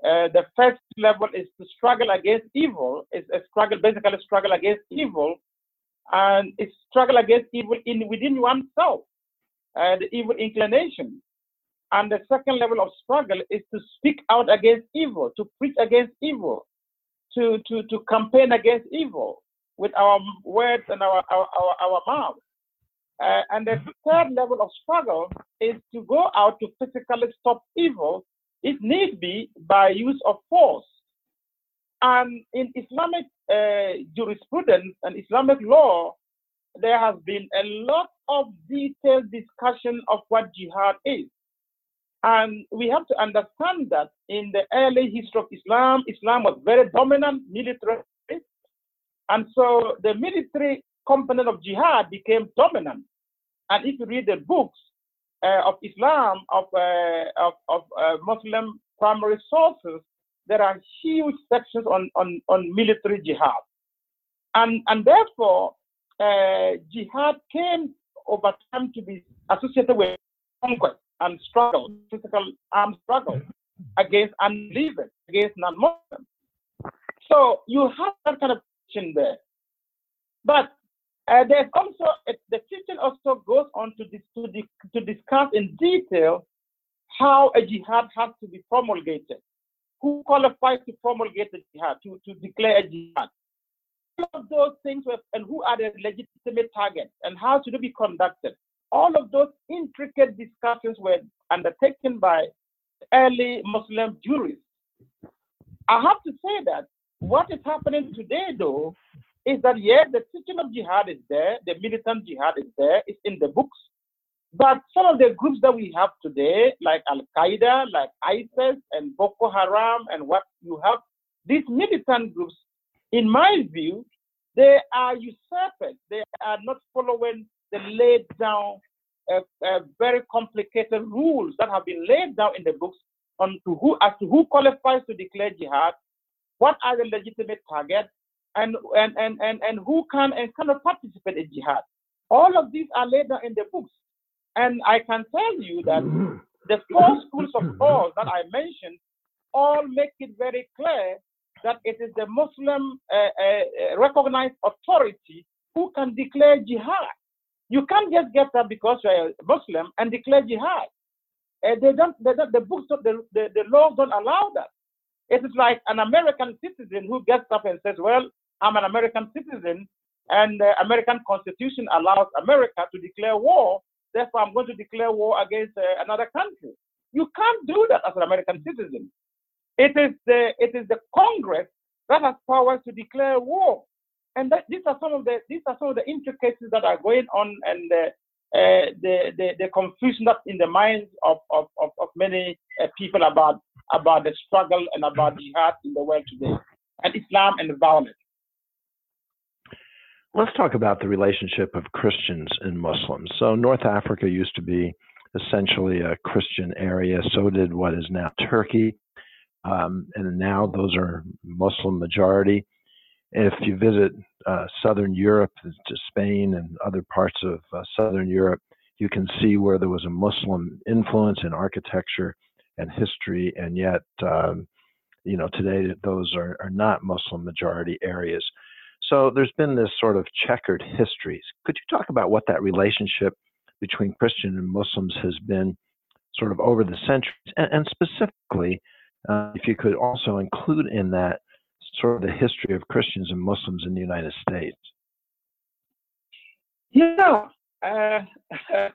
Uh, 0.04 0.28
the 0.28 0.44
first 0.56 0.80
level 0.98 1.28
is 1.34 1.46
to 1.58 1.66
struggle 1.76 2.10
against 2.10 2.46
evil. 2.54 3.06
It's 3.12 3.28
a 3.30 3.40
struggle, 3.50 3.78
basically 3.78 4.14
a 4.14 4.20
struggle 4.20 4.52
against 4.52 4.82
evil, 4.90 5.36
and 6.12 6.52
it's 6.58 6.74
struggle 6.90 7.16
against 7.16 7.48
evil 7.52 7.76
in 7.86 8.06
within 8.08 8.40
oneself, 8.40 9.02
the 9.74 10.08
evil 10.12 10.36
inclination. 10.36 11.22
And 11.92 12.10
the 12.10 12.20
second 12.28 12.58
level 12.58 12.80
of 12.80 12.88
struggle 13.02 13.40
is 13.50 13.62
to 13.72 13.80
speak 13.96 14.20
out 14.30 14.52
against 14.52 14.86
evil, 14.94 15.30
to 15.36 15.48
preach 15.58 15.74
against 15.78 16.14
evil, 16.22 16.66
to, 17.34 17.58
to, 17.68 17.82
to 17.84 18.04
campaign 18.08 18.52
against 18.52 18.86
evil. 18.92 19.42
with 19.76 19.92
our 19.96 20.20
words 20.44 20.84
and 20.88 21.02
our, 21.02 21.22
our, 21.30 21.46
our, 21.60 21.76
our 21.82 22.00
mouth. 22.06 22.36
Uh, 23.22 23.42
and 23.50 23.66
the 23.66 23.80
third 24.06 24.32
level 24.34 24.60
of 24.60 24.70
struggle 24.82 25.30
is 25.60 25.76
to 25.94 26.02
go 26.02 26.30
out 26.34 26.58
to 26.60 26.68
physically 26.78 27.28
stop 27.40 27.62
evil, 27.76 28.24
if 28.62 28.76
need 28.80 29.20
be, 29.20 29.50
by 29.66 29.88
use 29.88 30.20
of 30.26 30.36
force. 30.50 30.84
And 32.02 32.44
in 32.52 32.72
Islamic 32.74 33.26
uh, 33.50 34.02
jurisprudence 34.16 34.94
and 35.02 35.16
Islamic 35.18 35.58
law, 35.62 36.14
there 36.78 36.98
has 36.98 37.14
been 37.24 37.48
a 37.58 37.64
lot 37.64 38.08
of 38.28 38.46
detailed 38.68 39.30
discussion 39.30 40.02
of 40.08 40.20
what 40.28 40.54
jihad 40.54 40.96
is. 41.06 41.26
And 42.22 42.64
we 42.72 42.88
have 42.88 43.06
to 43.06 43.20
understand 43.20 43.90
that 43.90 44.10
in 44.28 44.50
the 44.52 44.62
early 44.72 45.10
history 45.10 45.40
of 45.40 45.46
Islam, 45.52 46.02
Islam 46.08 46.42
was 46.42 46.58
very 46.64 46.88
dominant 46.90 47.42
militarily. 47.50 48.02
And 49.28 49.46
so 49.54 49.96
the 50.02 50.14
military 50.14 50.84
component 51.06 51.48
of 51.48 51.62
jihad 51.62 52.10
became 52.10 52.48
dominant. 52.56 53.04
And 53.70 53.84
if 53.84 53.98
you 53.98 54.06
read 54.06 54.26
the 54.26 54.36
books 54.36 54.78
uh, 55.42 55.62
of 55.64 55.74
Islam, 55.82 56.38
of, 56.50 56.64
uh, 56.74 57.24
of, 57.36 57.54
of 57.68 57.82
uh, 57.98 58.16
Muslim 58.22 58.80
primary 58.98 59.38
sources, 59.48 60.00
there 60.46 60.62
are 60.62 60.80
huge 61.02 61.34
sections 61.52 61.86
on, 61.86 62.08
on, 62.14 62.40
on 62.48 62.74
military 62.74 63.20
jihad. 63.20 63.62
And, 64.54 64.82
and 64.86 65.04
therefore, 65.04 65.74
uh, 66.20 66.78
jihad 66.92 67.36
came 67.52 67.94
over 68.26 68.52
time 68.72 68.92
to 68.94 69.02
be 69.02 69.24
associated 69.50 69.96
with 69.96 70.16
conquest 70.64 70.96
and 71.20 71.40
struggle, 71.48 71.90
physical 72.10 72.52
armed 72.72 72.96
struggle 73.02 73.40
against 73.98 74.34
unbelievers, 74.40 75.10
against 75.28 75.56
non-Muslims. 75.56 76.26
So 77.30 77.60
you 77.66 77.90
have 77.98 78.14
that 78.24 78.40
kind 78.40 78.52
of 78.52 78.58
teaching 78.88 79.12
there. 79.14 79.36
But 80.44 80.72
uh, 81.28 81.44
there's 81.48 81.68
also, 81.74 82.04
the 82.26 82.60
teaching 82.70 82.98
also 83.00 83.42
goes 83.46 83.66
on 83.74 83.94
to, 83.96 84.04
dis, 84.04 84.20
to, 84.36 84.46
di, 84.46 84.64
to 84.94 85.00
discuss 85.00 85.48
in 85.52 85.76
detail 85.76 86.46
how 87.18 87.50
a 87.56 87.62
jihad 87.62 88.06
has 88.16 88.30
to 88.40 88.48
be 88.48 88.62
promulgated. 88.68 89.38
Who 90.02 90.22
qualifies 90.24 90.78
to 90.86 90.92
promulgate 91.02 91.50
the 91.52 91.62
jihad, 91.74 91.96
to, 92.04 92.20
to 92.26 92.34
declare 92.34 92.78
a 92.78 92.88
jihad? 92.88 93.28
All 94.18 94.28
of 94.34 94.48
those 94.48 94.74
things, 94.82 95.04
were, 95.04 95.18
and 95.32 95.44
who 95.44 95.62
are 95.62 95.76
the 95.76 95.90
legitimate 96.02 96.70
targets, 96.72 97.12
and 97.24 97.36
how 97.38 97.60
should 97.62 97.74
it 97.74 97.80
be 97.80 97.92
conducted? 97.96 98.54
All 98.92 99.16
of 99.16 99.30
those 99.30 99.48
intricate 99.68 100.36
discussions 100.36 100.96
were 100.98 101.18
undertaken 101.50 102.18
by 102.18 102.46
early 103.12 103.62
Muslim 103.64 104.16
jurists. 104.24 104.62
I 105.88 106.00
have 106.02 106.22
to 106.26 106.32
say 106.44 106.64
that 106.64 106.86
what 107.20 107.46
is 107.50 107.60
happening 107.64 108.12
today, 108.14 108.48
though, 108.58 108.94
is 109.44 109.62
that 109.62 109.80
yes, 109.80 110.08
the 110.12 110.22
teaching 110.32 110.58
of 110.58 110.72
jihad 110.72 111.08
is 111.08 111.18
there, 111.28 111.58
the 111.66 111.74
militant 111.80 112.26
jihad 112.26 112.54
is 112.58 112.70
there, 112.76 113.02
it's 113.06 113.20
in 113.24 113.38
the 113.40 113.48
books. 113.48 113.78
But 114.52 114.80
some 114.94 115.06
of 115.06 115.18
the 115.18 115.34
groups 115.36 115.58
that 115.62 115.74
we 115.74 115.92
have 115.96 116.10
today, 116.22 116.72
like 116.80 117.02
Al 117.10 117.20
Qaeda, 117.36 117.92
like 117.92 118.10
ISIS, 118.24 118.80
and 118.92 119.16
Boko 119.16 119.50
Haram, 119.50 120.04
and 120.10 120.26
what 120.26 120.44
you 120.62 120.80
have, 120.84 120.98
these 121.44 121.64
militant 121.68 122.34
groups, 122.34 122.54
in 123.12 123.28
my 123.28 123.64
view, 123.70 124.04
they 124.56 124.78
are 124.94 125.14
usurpers. 125.14 125.96
They 126.10 126.22
are 126.44 126.58
not 126.64 126.78
following 126.94 127.46
the 127.72 127.78
laid 127.78 128.26
down, 128.38 128.80
very 129.98 130.22
complicated 130.30 131.02
rules 131.02 131.54
that 131.58 131.68
have 131.68 131.84
been 131.84 132.06
laid 132.06 132.36
down 132.36 132.52
in 132.56 132.64
the 132.64 132.72
books 132.72 132.98
on 133.38 133.58
to 133.66 133.74
who 133.76 133.96
as 134.00 134.12
to 134.20 134.26
who 134.26 134.46
qualifies 134.46 135.02
to 135.08 135.14
declare 135.14 135.50
jihad, 135.50 135.94
what 136.58 136.76
are 136.84 136.96
the 136.96 137.04
legitimate 137.04 137.60
targets, 137.68 138.08
and, 138.56 138.76
and, 138.96 139.14
and, 139.18 139.38
and, 139.42 139.60
and 139.62 139.78
who 139.84 140.06
can 140.10 140.32
and 140.32 140.54
cannot 140.56 140.82
participate 140.82 141.36
in 141.36 141.48
jihad. 141.52 141.82
All 142.30 142.58
of 142.58 142.72
these 142.72 142.86
are 142.96 143.06
laid 143.06 143.28
down 143.28 143.44
in 143.44 143.54
the 143.54 143.64
books. 143.70 143.92
And 144.56 144.80
I 144.86 145.00
can 145.00 145.24
tell 145.30 145.60
you 145.60 145.82
that 145.84 146.02
the 146.68 146.80
four 146.90 147.22
schools 147.26 147.50
of 147.54 147.76
thought 147.78 148.14
that 148.16 148.26
I 148.26 148.42
mentioned 148.50 148.98
all 149.52 149.86
make 149.86 150.10
it 150.18 150.30
very 150.38 150.68
clear 150.74 151.18
that 151.62 151.76
it 151.84 151.98
is 152.00 152.10
the 152.16 152.26
Muslim 152.26 152.98
uh, 153.12 153.16
uh, 153.16 153.98
recognized 153.98 154.54
authority 154.64 155.44
who 155.74 155.92
can 155.94 156.14
declare 156.14 156.58
jihad. 156.60 157.15
You 157.68 157.84
can't 157.86 158.12
just 158.12 158.32
get 158.32 158.48
up 158.54 158.68
because 158.68 158.98
you're 159.02 159.28
a 159.28 159.32
Muslim 159.44 159.90
and 159.98 160.10
declare 160.10 160.42
jihad. 160.42 160.88
Uh, 161.66 161.74
they 161.80 161.92
don't, 161.92 162.14
they 162.22 162.34
don't, 162.34 162.52
the 162.52 162.60
books, 162.60 162.86
the, 162.88 163.24
the, 163.32 163.48
the 163.54 163.64
laws 163.68 163.94
don't 163.96 164.12
allow 164.12 164.50
that. 164.54 164.68
It 165.28 165.44
is 165.44 165.50
like 165.56 165.80
an 165.88 165.98
American 165.98 166.56
citizen 166.62 167.06
who 167.08 167.24
gets 167.24 167.46
up 167.50 167.64
and 167.64 167.80
says, 167.84 167.96
well, 167.98 168.28
I'm 168.60 168.76
an 168.76 168.84
American 168.84 169.30
citizen, 169.36 169.88
and 170.28 170.60
the 170.60 170.72
American 170.80 171.20
Constitution 171.26 171.86
allows 171.92 172.28
America 172.40 172.86
to 172.92 173.00
declare 173.00 173.36
war. 173.36 173.80
Therefore, 174.14 174.42
I'm 174.42 174.54
going 174.54 174.68
to 174.68 174.74
declare 174.74 175.10
war 175.10 175.42
against 175.42 175.76
uh, 175.76 175.82
another 176.02 176.30
country. 176.36 176.72
You 177.12 177.28
can't 177.34 177.66
do 177.66 177.86
that 177.90 178.02
as 178.06 178.12
an 178.16 178.22
American 178.22 178.62
citizen. 178.66 179.10
It 179.78 179.96
is 179.96 180.14
the 180.26 180.52
it 180.58 180.74
is 180.74 180.86
the 180.88 180.98
Congress 181.14 181.66
that 182.08 182.22
has 182.22 182.34
powers 182.48 182.80
to 182.86 182.92
declare 182.92 183.38
war, 183.38 183.84
and 184.36 184.52
that, 184.52 184.64
these 184.68 184.82
are 184.86 184.96
some 185.00 185.12
of 185.14 185.24
the 185.24 185.38
these 185.48 185.62
are 185.66 185.76
some 185.78 185.88
of 185.88 185.94
the 185.96 186.06
intricacies 186.06 186.68
that 186.70 186.84
are 186.84 187.00
going 187.02 187.26
on, 187.34 187.56
and 187.64 187.90
uh, 187.90 187.96
uh, 188.56 188.86
the, 189.02 189.32
the 189.36 189.48
the 189.58 189.68
confusion 189.68 190.24
that's 190.26 190.40
in 190.46 190.58
the 190.58 190.66
minds 190.66 191.08
of 191.24 191.38
of, 191.50 191.66
of, 191.82 191.90
of 191.98 192.08
many 192.14 192.58
uh, 192.82 192.86
people 192.98 193.22
about 193.22 193.60
about 193.92 194.24
the 194.24 194.32
struggle 194.46 194.84
and 194.94 195.04
about 195.04 195.36
the 195.36 195.42
jihad 195.42 195.74
in 195.84 195.94
the 195.94 196.02
world 196.02 196.24
today, 196.28 196.54
and 197.02 197.14
Islam 197.16 197.54
and 197.58 197.76
violence. 197.78 198.10
Let's 200.34 200.54
talk 200.54 200.74
about 200.74 201.00
the 201.00 201.08
relationship 201.08 201.74
of 201.74 201.84
Christians 201.92 202.48
and 202.60 202.78
Muslims. 202.78 203.30
So, 203.38 203.54
North 203.54 203.86
Africa 203.86 204.28
used 204.28 204.54
to 204.56 204.62
be 204.62 204.92
essentially 205.34 206.00
a 206.00 206.16
Christian 206.24 206.72
area. 206.76 207.20
So 207.34 207.50
did 207.50 207.72
what 207.72 207.94
is 207.94 208.06
now 208.10 208.32
Turkey. 208.50 208.96
Um, 209.64 210.06
and 210.14 210.38
now 210.38 210.66
those 210.66 210.94
are 210.96 211.24
Muslim 211.44 211.98
majority. 211.98 212.66
If 213.38 213.52
you 213.60 213.76
visit 213.76 214.12
uh, 214.46 214.64
Southern 214.82 215.14
Europe, 215.14 215.52
to 215.62 215.96
Spain 216.08 216.54
and 216.54 216.74
other 216.84 217.04
parts 217.14 217.36
of 217.42 217.60
uh, 217.70 217.82
Southern 217.94 218.28
Europe, 218.28 218.62
you 218.98 219.10
can 219.10 219.28
see 219.40 219.58
where 219.58 219.78
there 219.78 219.90
was 219.90 220.06
a 220.06 220.10
Muslim 220.10 220.80
influence 220.88 221.40
in 221.44 221.52
architecture 221.52 222.34
and 222.78 222.90
history, 222.92 223.52
and 223.56 223.76
yet, 223.76 224.00
um, 224.22 224.66
you 225.24 225.36
know, 225.36 225.48
today 225.52 225.94
those 226.02 226.34
are, 226.34 226.56
are 226.60 226.70
not 226.70 227.02
Muslim 227.02 227.44
majority 227.44 227.98
areas. 228.02 228.42
So 229.10 229.30
there's 229.34 229.52
been 229.58 229.76
this 229.76 229.90
sort 230.00 230.16
of 230.16 230.26
checkered 230.46 230.82
history. 230.96 231.42
Could 231.66 231.76
you 231.76 231.98
talk 231.98 232.08
about 232.08 232.30
what 232.30 232.44
that 232.48 232.62
relationship 232.62 233.34
between 233.82 234.14
Christian 234.18 234.56
and 234.56 234.66
Muslims 234.66 235.14
has 235.22 235.38
been 235.46 235.76
sort 236.36 236.52
of 236.52 236.60
over 236.60 236.84
the 236.84 236.96
centuries? 237.06 237.52
And, 237.58 237.68
and 237.70 237.90
specifically, 237.90 238.80
uh, 239.28 239.52
if 239.54 239.66
you 239.66 239.76
could 239.76 239.94
also 239.94 240.38
include 240.38 240.86
in 240.86 241.10
that 241.10 241.40
sort 242.00 242.16
of 242.16 242.28
the 242.28 242.34
history 242.34 242.74
of 242.74 242.86
Christians 242.88 243.30
and 243.30 243.40
Muslims 243.40 243.84
in 243.86 243.94
the 243.94 244.00
United 244.00 244.32
States. 244.48 244.76
Yeah, 246.90 247.48
uh, 247.82 248.20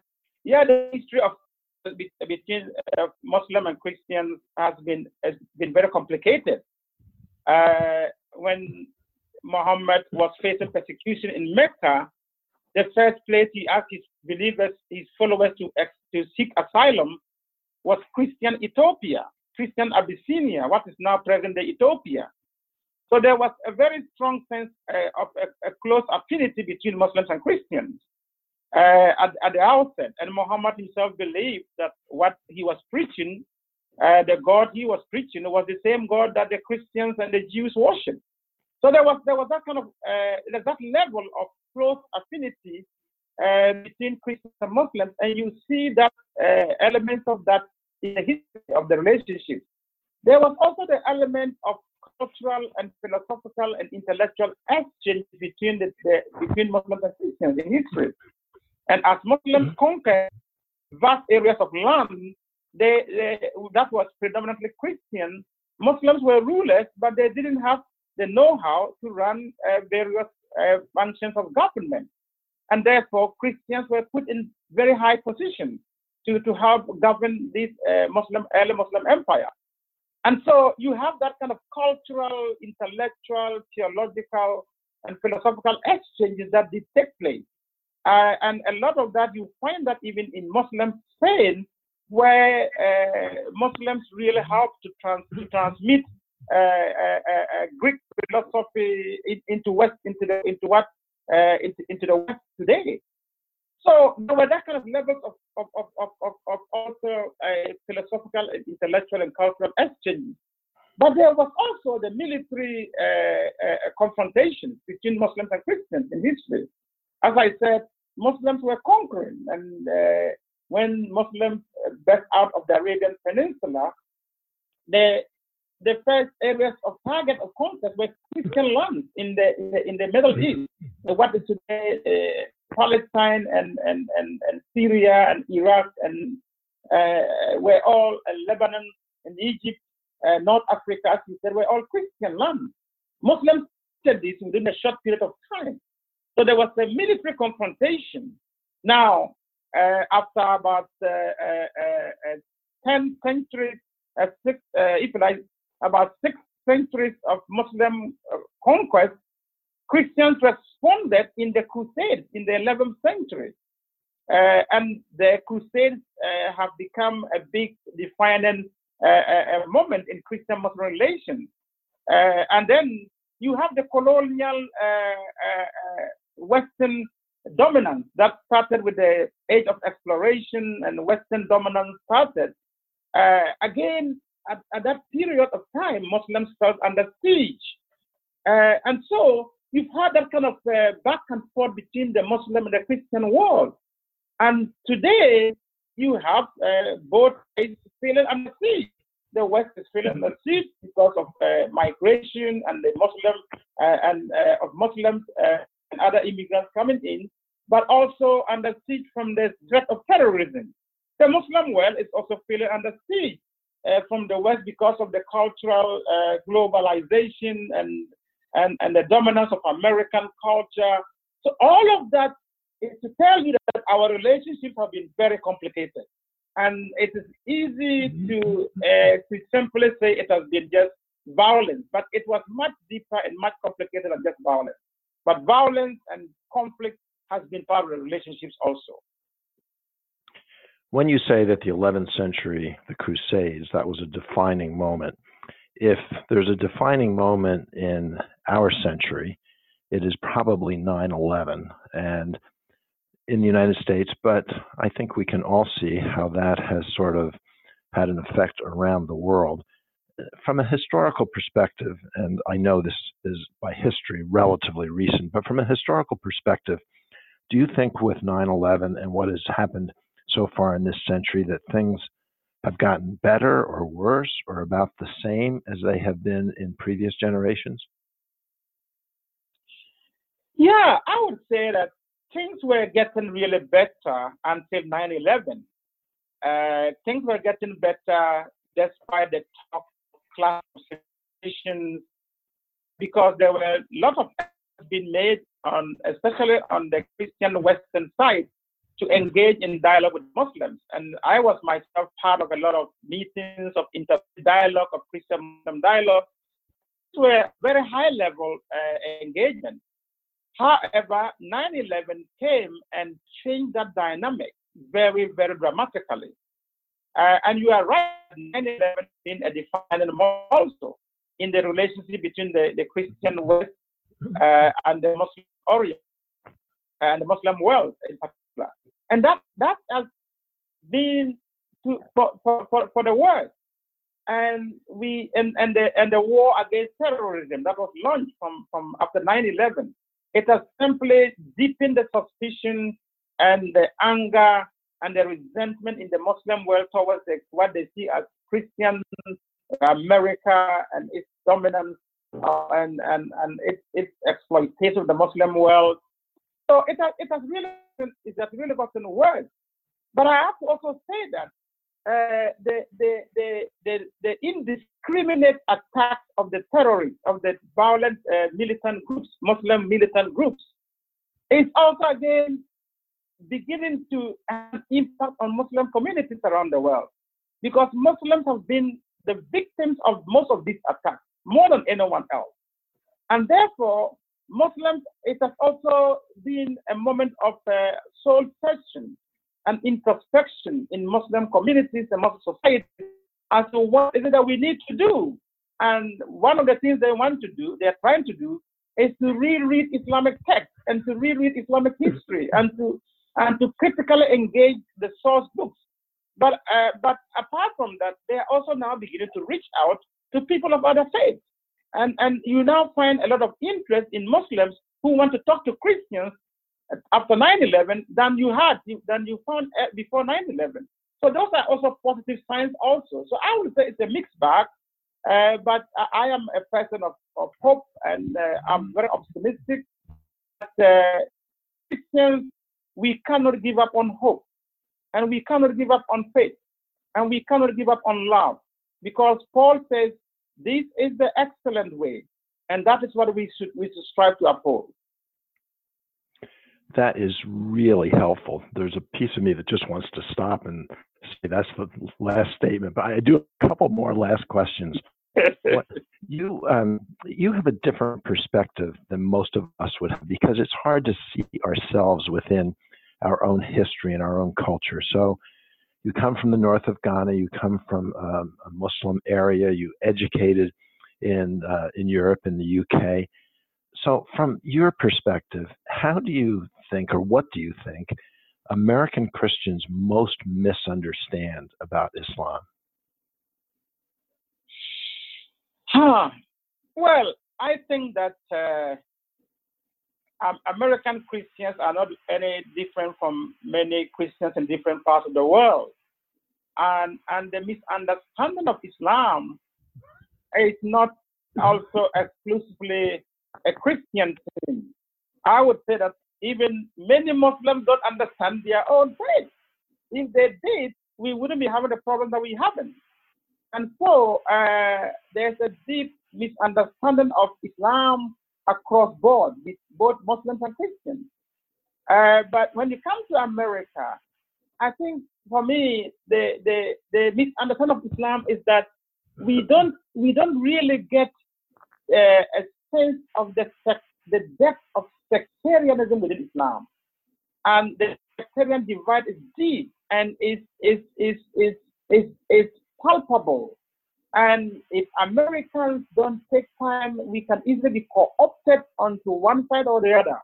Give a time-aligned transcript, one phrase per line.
[0.43, 1.31] yeah, the history of
[2.27, 6.61] between uh, Muslim and Christians has been has been very complicated.
[7.47, 8.87] Uh, when
[9.43, 12.09] Muhammad was facing persecution in Mecca,
[12.75, 15.69] the first place he asked his believers, his followers to,
[16.13, 17.17] to seek asylum
[17.83, 22.31] was Christian Ethiopia, Christian Abyssinia, what is now present day Ethiopia.
[23.12, 27.28] So there was a very strong sense uh, of a, a, close affinity between Muslims
[27.30, 28.00] and Christians
[28.74, 30.12] uh, at, at, the outset.
[30.19, 33.43] And Muhammad himself believed that what he was preaching,
[34.02, 37.45] uh, the God he was preaching, was the same God that the Christians and the
[37.52, 38.21] Jews worshiped.
[38.82, 42.86] So there was there was that kind of uh, that level of close affinity
[43.43, 47.63] uh, between Christians and Muslims, and you see that uh, element of that
[48.02, 49.62] in the history of the relationship.
[50.24, 51.76] There was also the element of
[52.21, 58.12] cultural and philosophical and intellectual exchange between the, the between Muslims and Christians in history.
[58.89, 59.86] And as Muslims mm-hmm.
[59.86, 60.29] conquered
[60.93, 62.36] vast areas of land,
[62.73, 63.39] they, they,
[63.73, 65.43] that was predominantly Christian.
[65.79, 67.79] Muslims were rulers, but they didn't have
[68.17, 70.27] the know-how to run uh, various
[70.62, 72.07] uh, functions of government.
[72.71, 75.79] And therefore, Christians were put in very high positions
[76.25, 79.49] to, to help govern this uh, Muslim, early Muslim empire.
[80.25, 84.65] And so you have that kind of cultural, intellectual, theological,
[85.05, 87.43] and philosophical exchanges that did take place.
[88.05, 91.65] Uh, and a lot of that, you find that even in Muslim Spain,
[92.10, 96.01] where uh, Muslims really help to, trans- to transmit
[96.51, 97.95] uh, uh, uh, Greek
[98.29, 100.88] philosophy in, into West, into the into what
[101.29, 102.99] into, into the West today.
[103.86, 107.34] So there were that kind of levels of of of of, of, also
[107.88, 110.36] philosophical, intellectual, and cultural exchange.
[110.98, 112.91] But there was also the military
[113.98, 116.67] confrontation between Muslims and Christians in history.
[117.24, 117.82] As I said,
[118.17, 119.88] Muslims were conquering, and
[120.70, 121.62] when Muslims
[122.06, 123.91] backed out of the Arabian Peninsula,
[124.88, 125.24] they
[125.84, 129.98] the first areas of target of conquest were Christian lands in the in the, in
[129.98, 130.70] the Middle East,
[131.04, 136.50] what is today uh, Palestine and, and, and, and Syria and Iraq and uh,
[137.60, 138.89] were all uh, Lebanon
[139.25, 139.80] and Egypt,
[140.27, 142.71] uh, North Africa, as you said, were all Christian lands.
[143.21, 143.67] Muslims
[144.04, 145.80] did this within a short period of time.
[146.38, 148.34] So there was a military confrontation.
[148.84, 149.36] Now,
[149.77, 152.38] uh, after about uh,
[152.88, 153.77] 10 centuries,
[154.45, 155.43] six, if you like,
[155.84, 156.36] about six
[156.67, 159.13] centuries of Muslim uh, conquest,
[159.89, 163.54] Christians responded in the Crusades in the 11th century.
[164.32, 168.70] Uh, and the Crusades uh, have become a big defining
[169.04, 171.50] uh, uh moment in Christian Muslim relations.
[172.12, 173.08] Uh, and then
[173.39, 174.67] you have the colonial
[176.38, 177.06] Western
[177.58, 182.54] dominance that started with the age of exploration and Western dominance started.
[183.62, 187.62] again, at, at that period of time, Muslims felt under siege.
[188.48, 192.65] Uh, and so you've had that kind of uh, back and forth between the Muslim
[192.65, 193.74] and the Christian world.
[194.41, 195.54] And today,
[195.97, 198.89] you have uh, both sides feeling under siege.
[199.34, 203.38] The West is feeling siege because of uh, migration and the Muslim
[203.80, 207.30] uh, and uh, of Muslims and other immigrants coming in,
[207.69, 210.73] but also under siege from the threat of terrorism.
[211.19, 213.39] The Muslim world is also feeling under siege
[213.88, 218.08] uh, from the West because of the cultural uh, globalization and,
[218.56, 220.97] and, and the dominance of American culture.
[221.43, 222.32] So all of that
[222.82, 226.04] is to tell you that our relationships have been very complicated.
[226.58, 230.91] And it is easy to, uh, to simply say it has been just
[231.28, 234.78] violence, but it was much deeper and much complicated than just violence.
[235.24, 236.98] But violence and conflict
[237.30, 239.00] has been part of the relationships also
[240.91, 245.17] when you say that the 11th century, the Crusades, that was a defining moment,
[245.76, 245.98] if
[246.30, 248.17] there's a defining moment in
[248.50, 249.39] our century,
[249.89, 251.70] it is probably 9 11.
[251.94, 252.38] And
[253.27, 254.45] in the United States, but
[254.79, 257.34] I think we can all see how that has sort of
[257.93, 259.63] had an effect around the world.
[260.45, 262.93] From a historical perspective, and I know this
[263.25, 266.79] is by history relatively recent, but from a historical perspective,
[267.49, 269.91] do you think with 9 11 and what has happened
[270.29, 271.99] so far in this century that things
[272.63, 277.13] have gotten better or worse or about the same as they have been in previous
[277.19, 277.84] generations?
[280.55, 281.89] Yeah, I would say that
[282.34, 285.63] things were getting really better until 9 11.
[286.44, 289.84] Uh, things were getting better despite the tough
[290.36, 290.62] class
[291.44, 292.02] situations
[293.00, 298.12] because there were a lot of efforts being made on, especially on the Christian Western
[298.20, 298.48] side,
[299.00, 300.80] to engage in dialogue with Muslims.
[300.94, 305.60] And I was myself part of a lot of meetings of inter dialogue, of Christian
[305.65, 306.24] Muslim dialogue.
[307.13, 309.82] These were very high level uh, engagement.
[310.62, 314.54] However, 9 11 came and changed that dynamic
[314.91, 316.32] very, very dramatically.
[317.17, 318.80] Uh, and you are right, 9 11
[319.26, 320.97] being a defining moment also
[321.39, 323.71] in the relationship between the, the Christian West
[324.39, 326.00] uh, and the Muslim Orient
[327.02, 328.71] and the Muslim world in particular.
[329.10, 330.06] And that, that has
[330.89, 331.38] been
[331.84, 333.50] to, for, for, for, the world.
[334.28, 338.95] And we and, and the and the war against terrorism that was launched from, from
[339.02, 339.91] after 9-11,
[340.34, 342.98] it has simply deepened the suspicion
[343.39, 344.63] and the anger
[345.02, 349.02] and the resentment in the Muslim world towards the, what they see as Christian
[349.89, 351.98] America and its dominance
[352.44, 355.98] uh, and, and, and its, its exploitation of the Muslim world.
[356.70, 357.70] So it has, it has really
[358.26, 359.46] is that really gotten worse.
[360.13, 361.50] But I have to also say that
[362.09, 368.47] uh, the, the, the, the, the indiscriminate attacks of the terrorists, of the violent uh,
[368.53, 370.63] militant groups, Muslim militant groups,
[371.51, 372.63] is also again
[373.49, 377.09] beginning to have impact on Muslim communities around the world.
[377.61, 382.53] Because Muslims have been the victims of most of these attacks, more than anyone else.
[383.29, 384.13] And therefore,
[384.49, 387.91] Muslims, it has also been a moment of uh,
[388.23, 389.15] soul searching
[389.65, 392.86] and introspection in Muslim communities and Muslim society
[393.52, 395.38] as to what is it that we need to do.
[395.80, 398.62] And one of the things they want to do, they're trying to do,
[398.97, 403.02] is to reread Islamic texts and to reread Islamic history and to
[403.38, 405.78] and to critically engage the source books.
[406.38, 409.97] But uh, but apart from that, they are also now beginning to reach out
[410.34, 411.41] to people of other faiths.
[411.93, 415.65] And, and you now find a lot of interest in Muslims who want to talk
[415.65, 416.32] to Christians
[417.13, 420.86] after 9-11 than you had, than you found uh, before 9-11.
[421.23, 423.25] So those are also positive signs also.
[423.30, 424.65] So I would say it's a mixed bag,
[425.30, 429.84] uh, but I am a person of, of hope and uh, I'm very optimistic
[430.60, 431.23] that
[431.91, 431.95] uh,
[432.95, 434.43] we cannot give up on hope
[435.13, 436.54] and we cannot give up on faith
[437.15, 438.58] and we cannot give up on love
[439.04, 440.12] because Paul says
[440.63, 442.23] this is the excellent way,
[442.69, 444.91] and that is what we should we should strive to uphold.
[446.95, 448.63] That is really helpful.
[448.73, 450.89] There's a piece of me that just wants to stop and
[451.23, 451.88] say that's the
[452.19, 454.97] last statement, but I do a couple more last questions.
[456.27, 460.73] you um, you have a different perspective than most of us would have because it's
[460.84, 462.75] hard to see ourselves within
[463.21, 465.01] our own history and our own culture.
[465.13, 465.38] So
[466.04, 469.93] you come from the north of Ghana, you come from um, a Muslim area, you
[470.04, 470.71] educated
[471.21, 473.27] in uh, in Europe and the UK.
[474.04, 478.10] So, from your perspective, how do you think, or what do you think,
[478.69, 482.60] American Christians most misunderstand about Islam?
[485.88, 486.30] Huh.
[486.95, 488.95] Well, I think that uh,
[490.45, 495.43] um, American Christians are not any different from many Christians in different parts of the
[495.43, 495.89] world.
[496.77, 499.60] And, and the misunderstanding of Islam
[500.58, 501.10] is not
[501.62, 503.23] also exclusively
[503.65, 504.86] a Christian thing.
[505.45, 509.49] I would say that even many Muslims don't understand their own faith.
[510.12, 512.95] If they did, we wouldn't be having the problem that we haven't.
[513.73, 518.36] And so uh, there's a deep misunderstanding of Islam
[518.67, 521.25] across board with both Muslims and Christians.
[522.10, 524.19] Uh, but when you come to America,
[524.82, 528.88] I think for me the, the the misunderstanding of Islam is that
[529.45, 531.32] we don't we don't really get
[532.13, 533.71] uh, a sense of the
[534.30, 536.88] the depth of sectarianism within Islam,
[537.65, 541.76] and the sectarian divide is deep and is is is is
[542.10, 542.67] is, is
[543.04, 543.78] palpable.
[544.34, 550.00] And if Americans don't take time, we can easily be co-opted onto one side or
[550.00, 550.39] the other.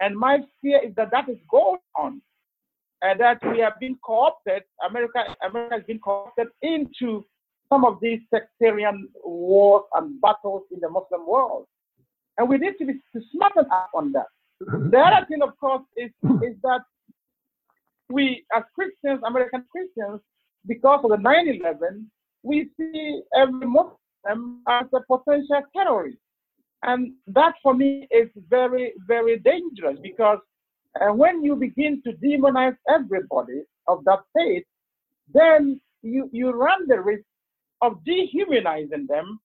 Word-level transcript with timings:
And 0.00 0.16
my 0.16 0.38
fear 0.62 0.80
is 0.84 0.94
that 0.94 1.10
that 1.10 1.28
is 1.28 1.38
going 1.50 1.80
on, 1.96 2.22
and 3.02 3.18
that 3.20 3.38
we 3.50 3.58
have 3.58 3.78
been 3.80 3.96
co-opted. 4.04 4.62
America, 4.88 5.24
America 5.48 5.74
has 5.74 5.84
been 5.86 5.98
co-opted 5.98 6.48
into 6.62 7.24
some 7.72 7.84
of 7.84 7.98
these 8.00 8.20
sectarian 8.32 9.08
wars 9.24 9.84
and 9.94 10.20
battles 10.20 10.62
in 10.72 10.80
the 10.80 10.88
Muslim 10.88 11.26
world, 11.26 11.66
and 12.40 12.48
we 12.48 12.56
need 12.56 12.72
to 12.78 12.86
be 12.86 12.94
to 12.94 13.20
smarten 13.32 13.66
up 13.70 13.90
on 13.94 14.12
that. 14.12 14.24
The 14.60 14.98
other 14.98 15.26
thing, 15.28 15.42
of 15.42 15.58
course, 15.58 15.82
is 15.94 16.10
is 16.42 16.56
that 16.62 16.80
we, 18.08 18.44
as 18.56 18.62
Christians, 18.74 19.20
American 19.26 19.64
Christians, 19.70 20.20
because 20.66 21.00
of 21.04 21.10
the 21.10 21.18
9/11, 21.18 22.06
we 22.42 22.70
see 22.78 23.20
every 23.36 23.66
Muslim 23.66 24.62
as 24.68 24.86
a 24.94 25.00
potential 25.06 25.62
terrorist. 25.76 26.16
And 26.82 27.12
that 27.26 27.54
for 27.62 27.74
me 27.74 28.08
is 28.10 28.30
very, 28.48 28.94
very 29.06 29.38
dangerous 29.40 29.98
because 30.02 30.38
uh, 30.98 31.12
when 31.12 31.44
you 31.44 31.56
begin 31.56 32.00
to 32.06 32.12
demonize 32.12 32.76
everybody 32.88 33.64
of 33.86 34.02
that 34.04 34.20
faith, 34.34 34.64
then 35.34 35.78
you, 36.00 36.30
you 36.32 36.52
run 36.52 36.88
the 36.88 36.98
risk 37.02 37.26
of 37.82 38.02
dehumanizing 38.06 39.06
them 39.08 39.40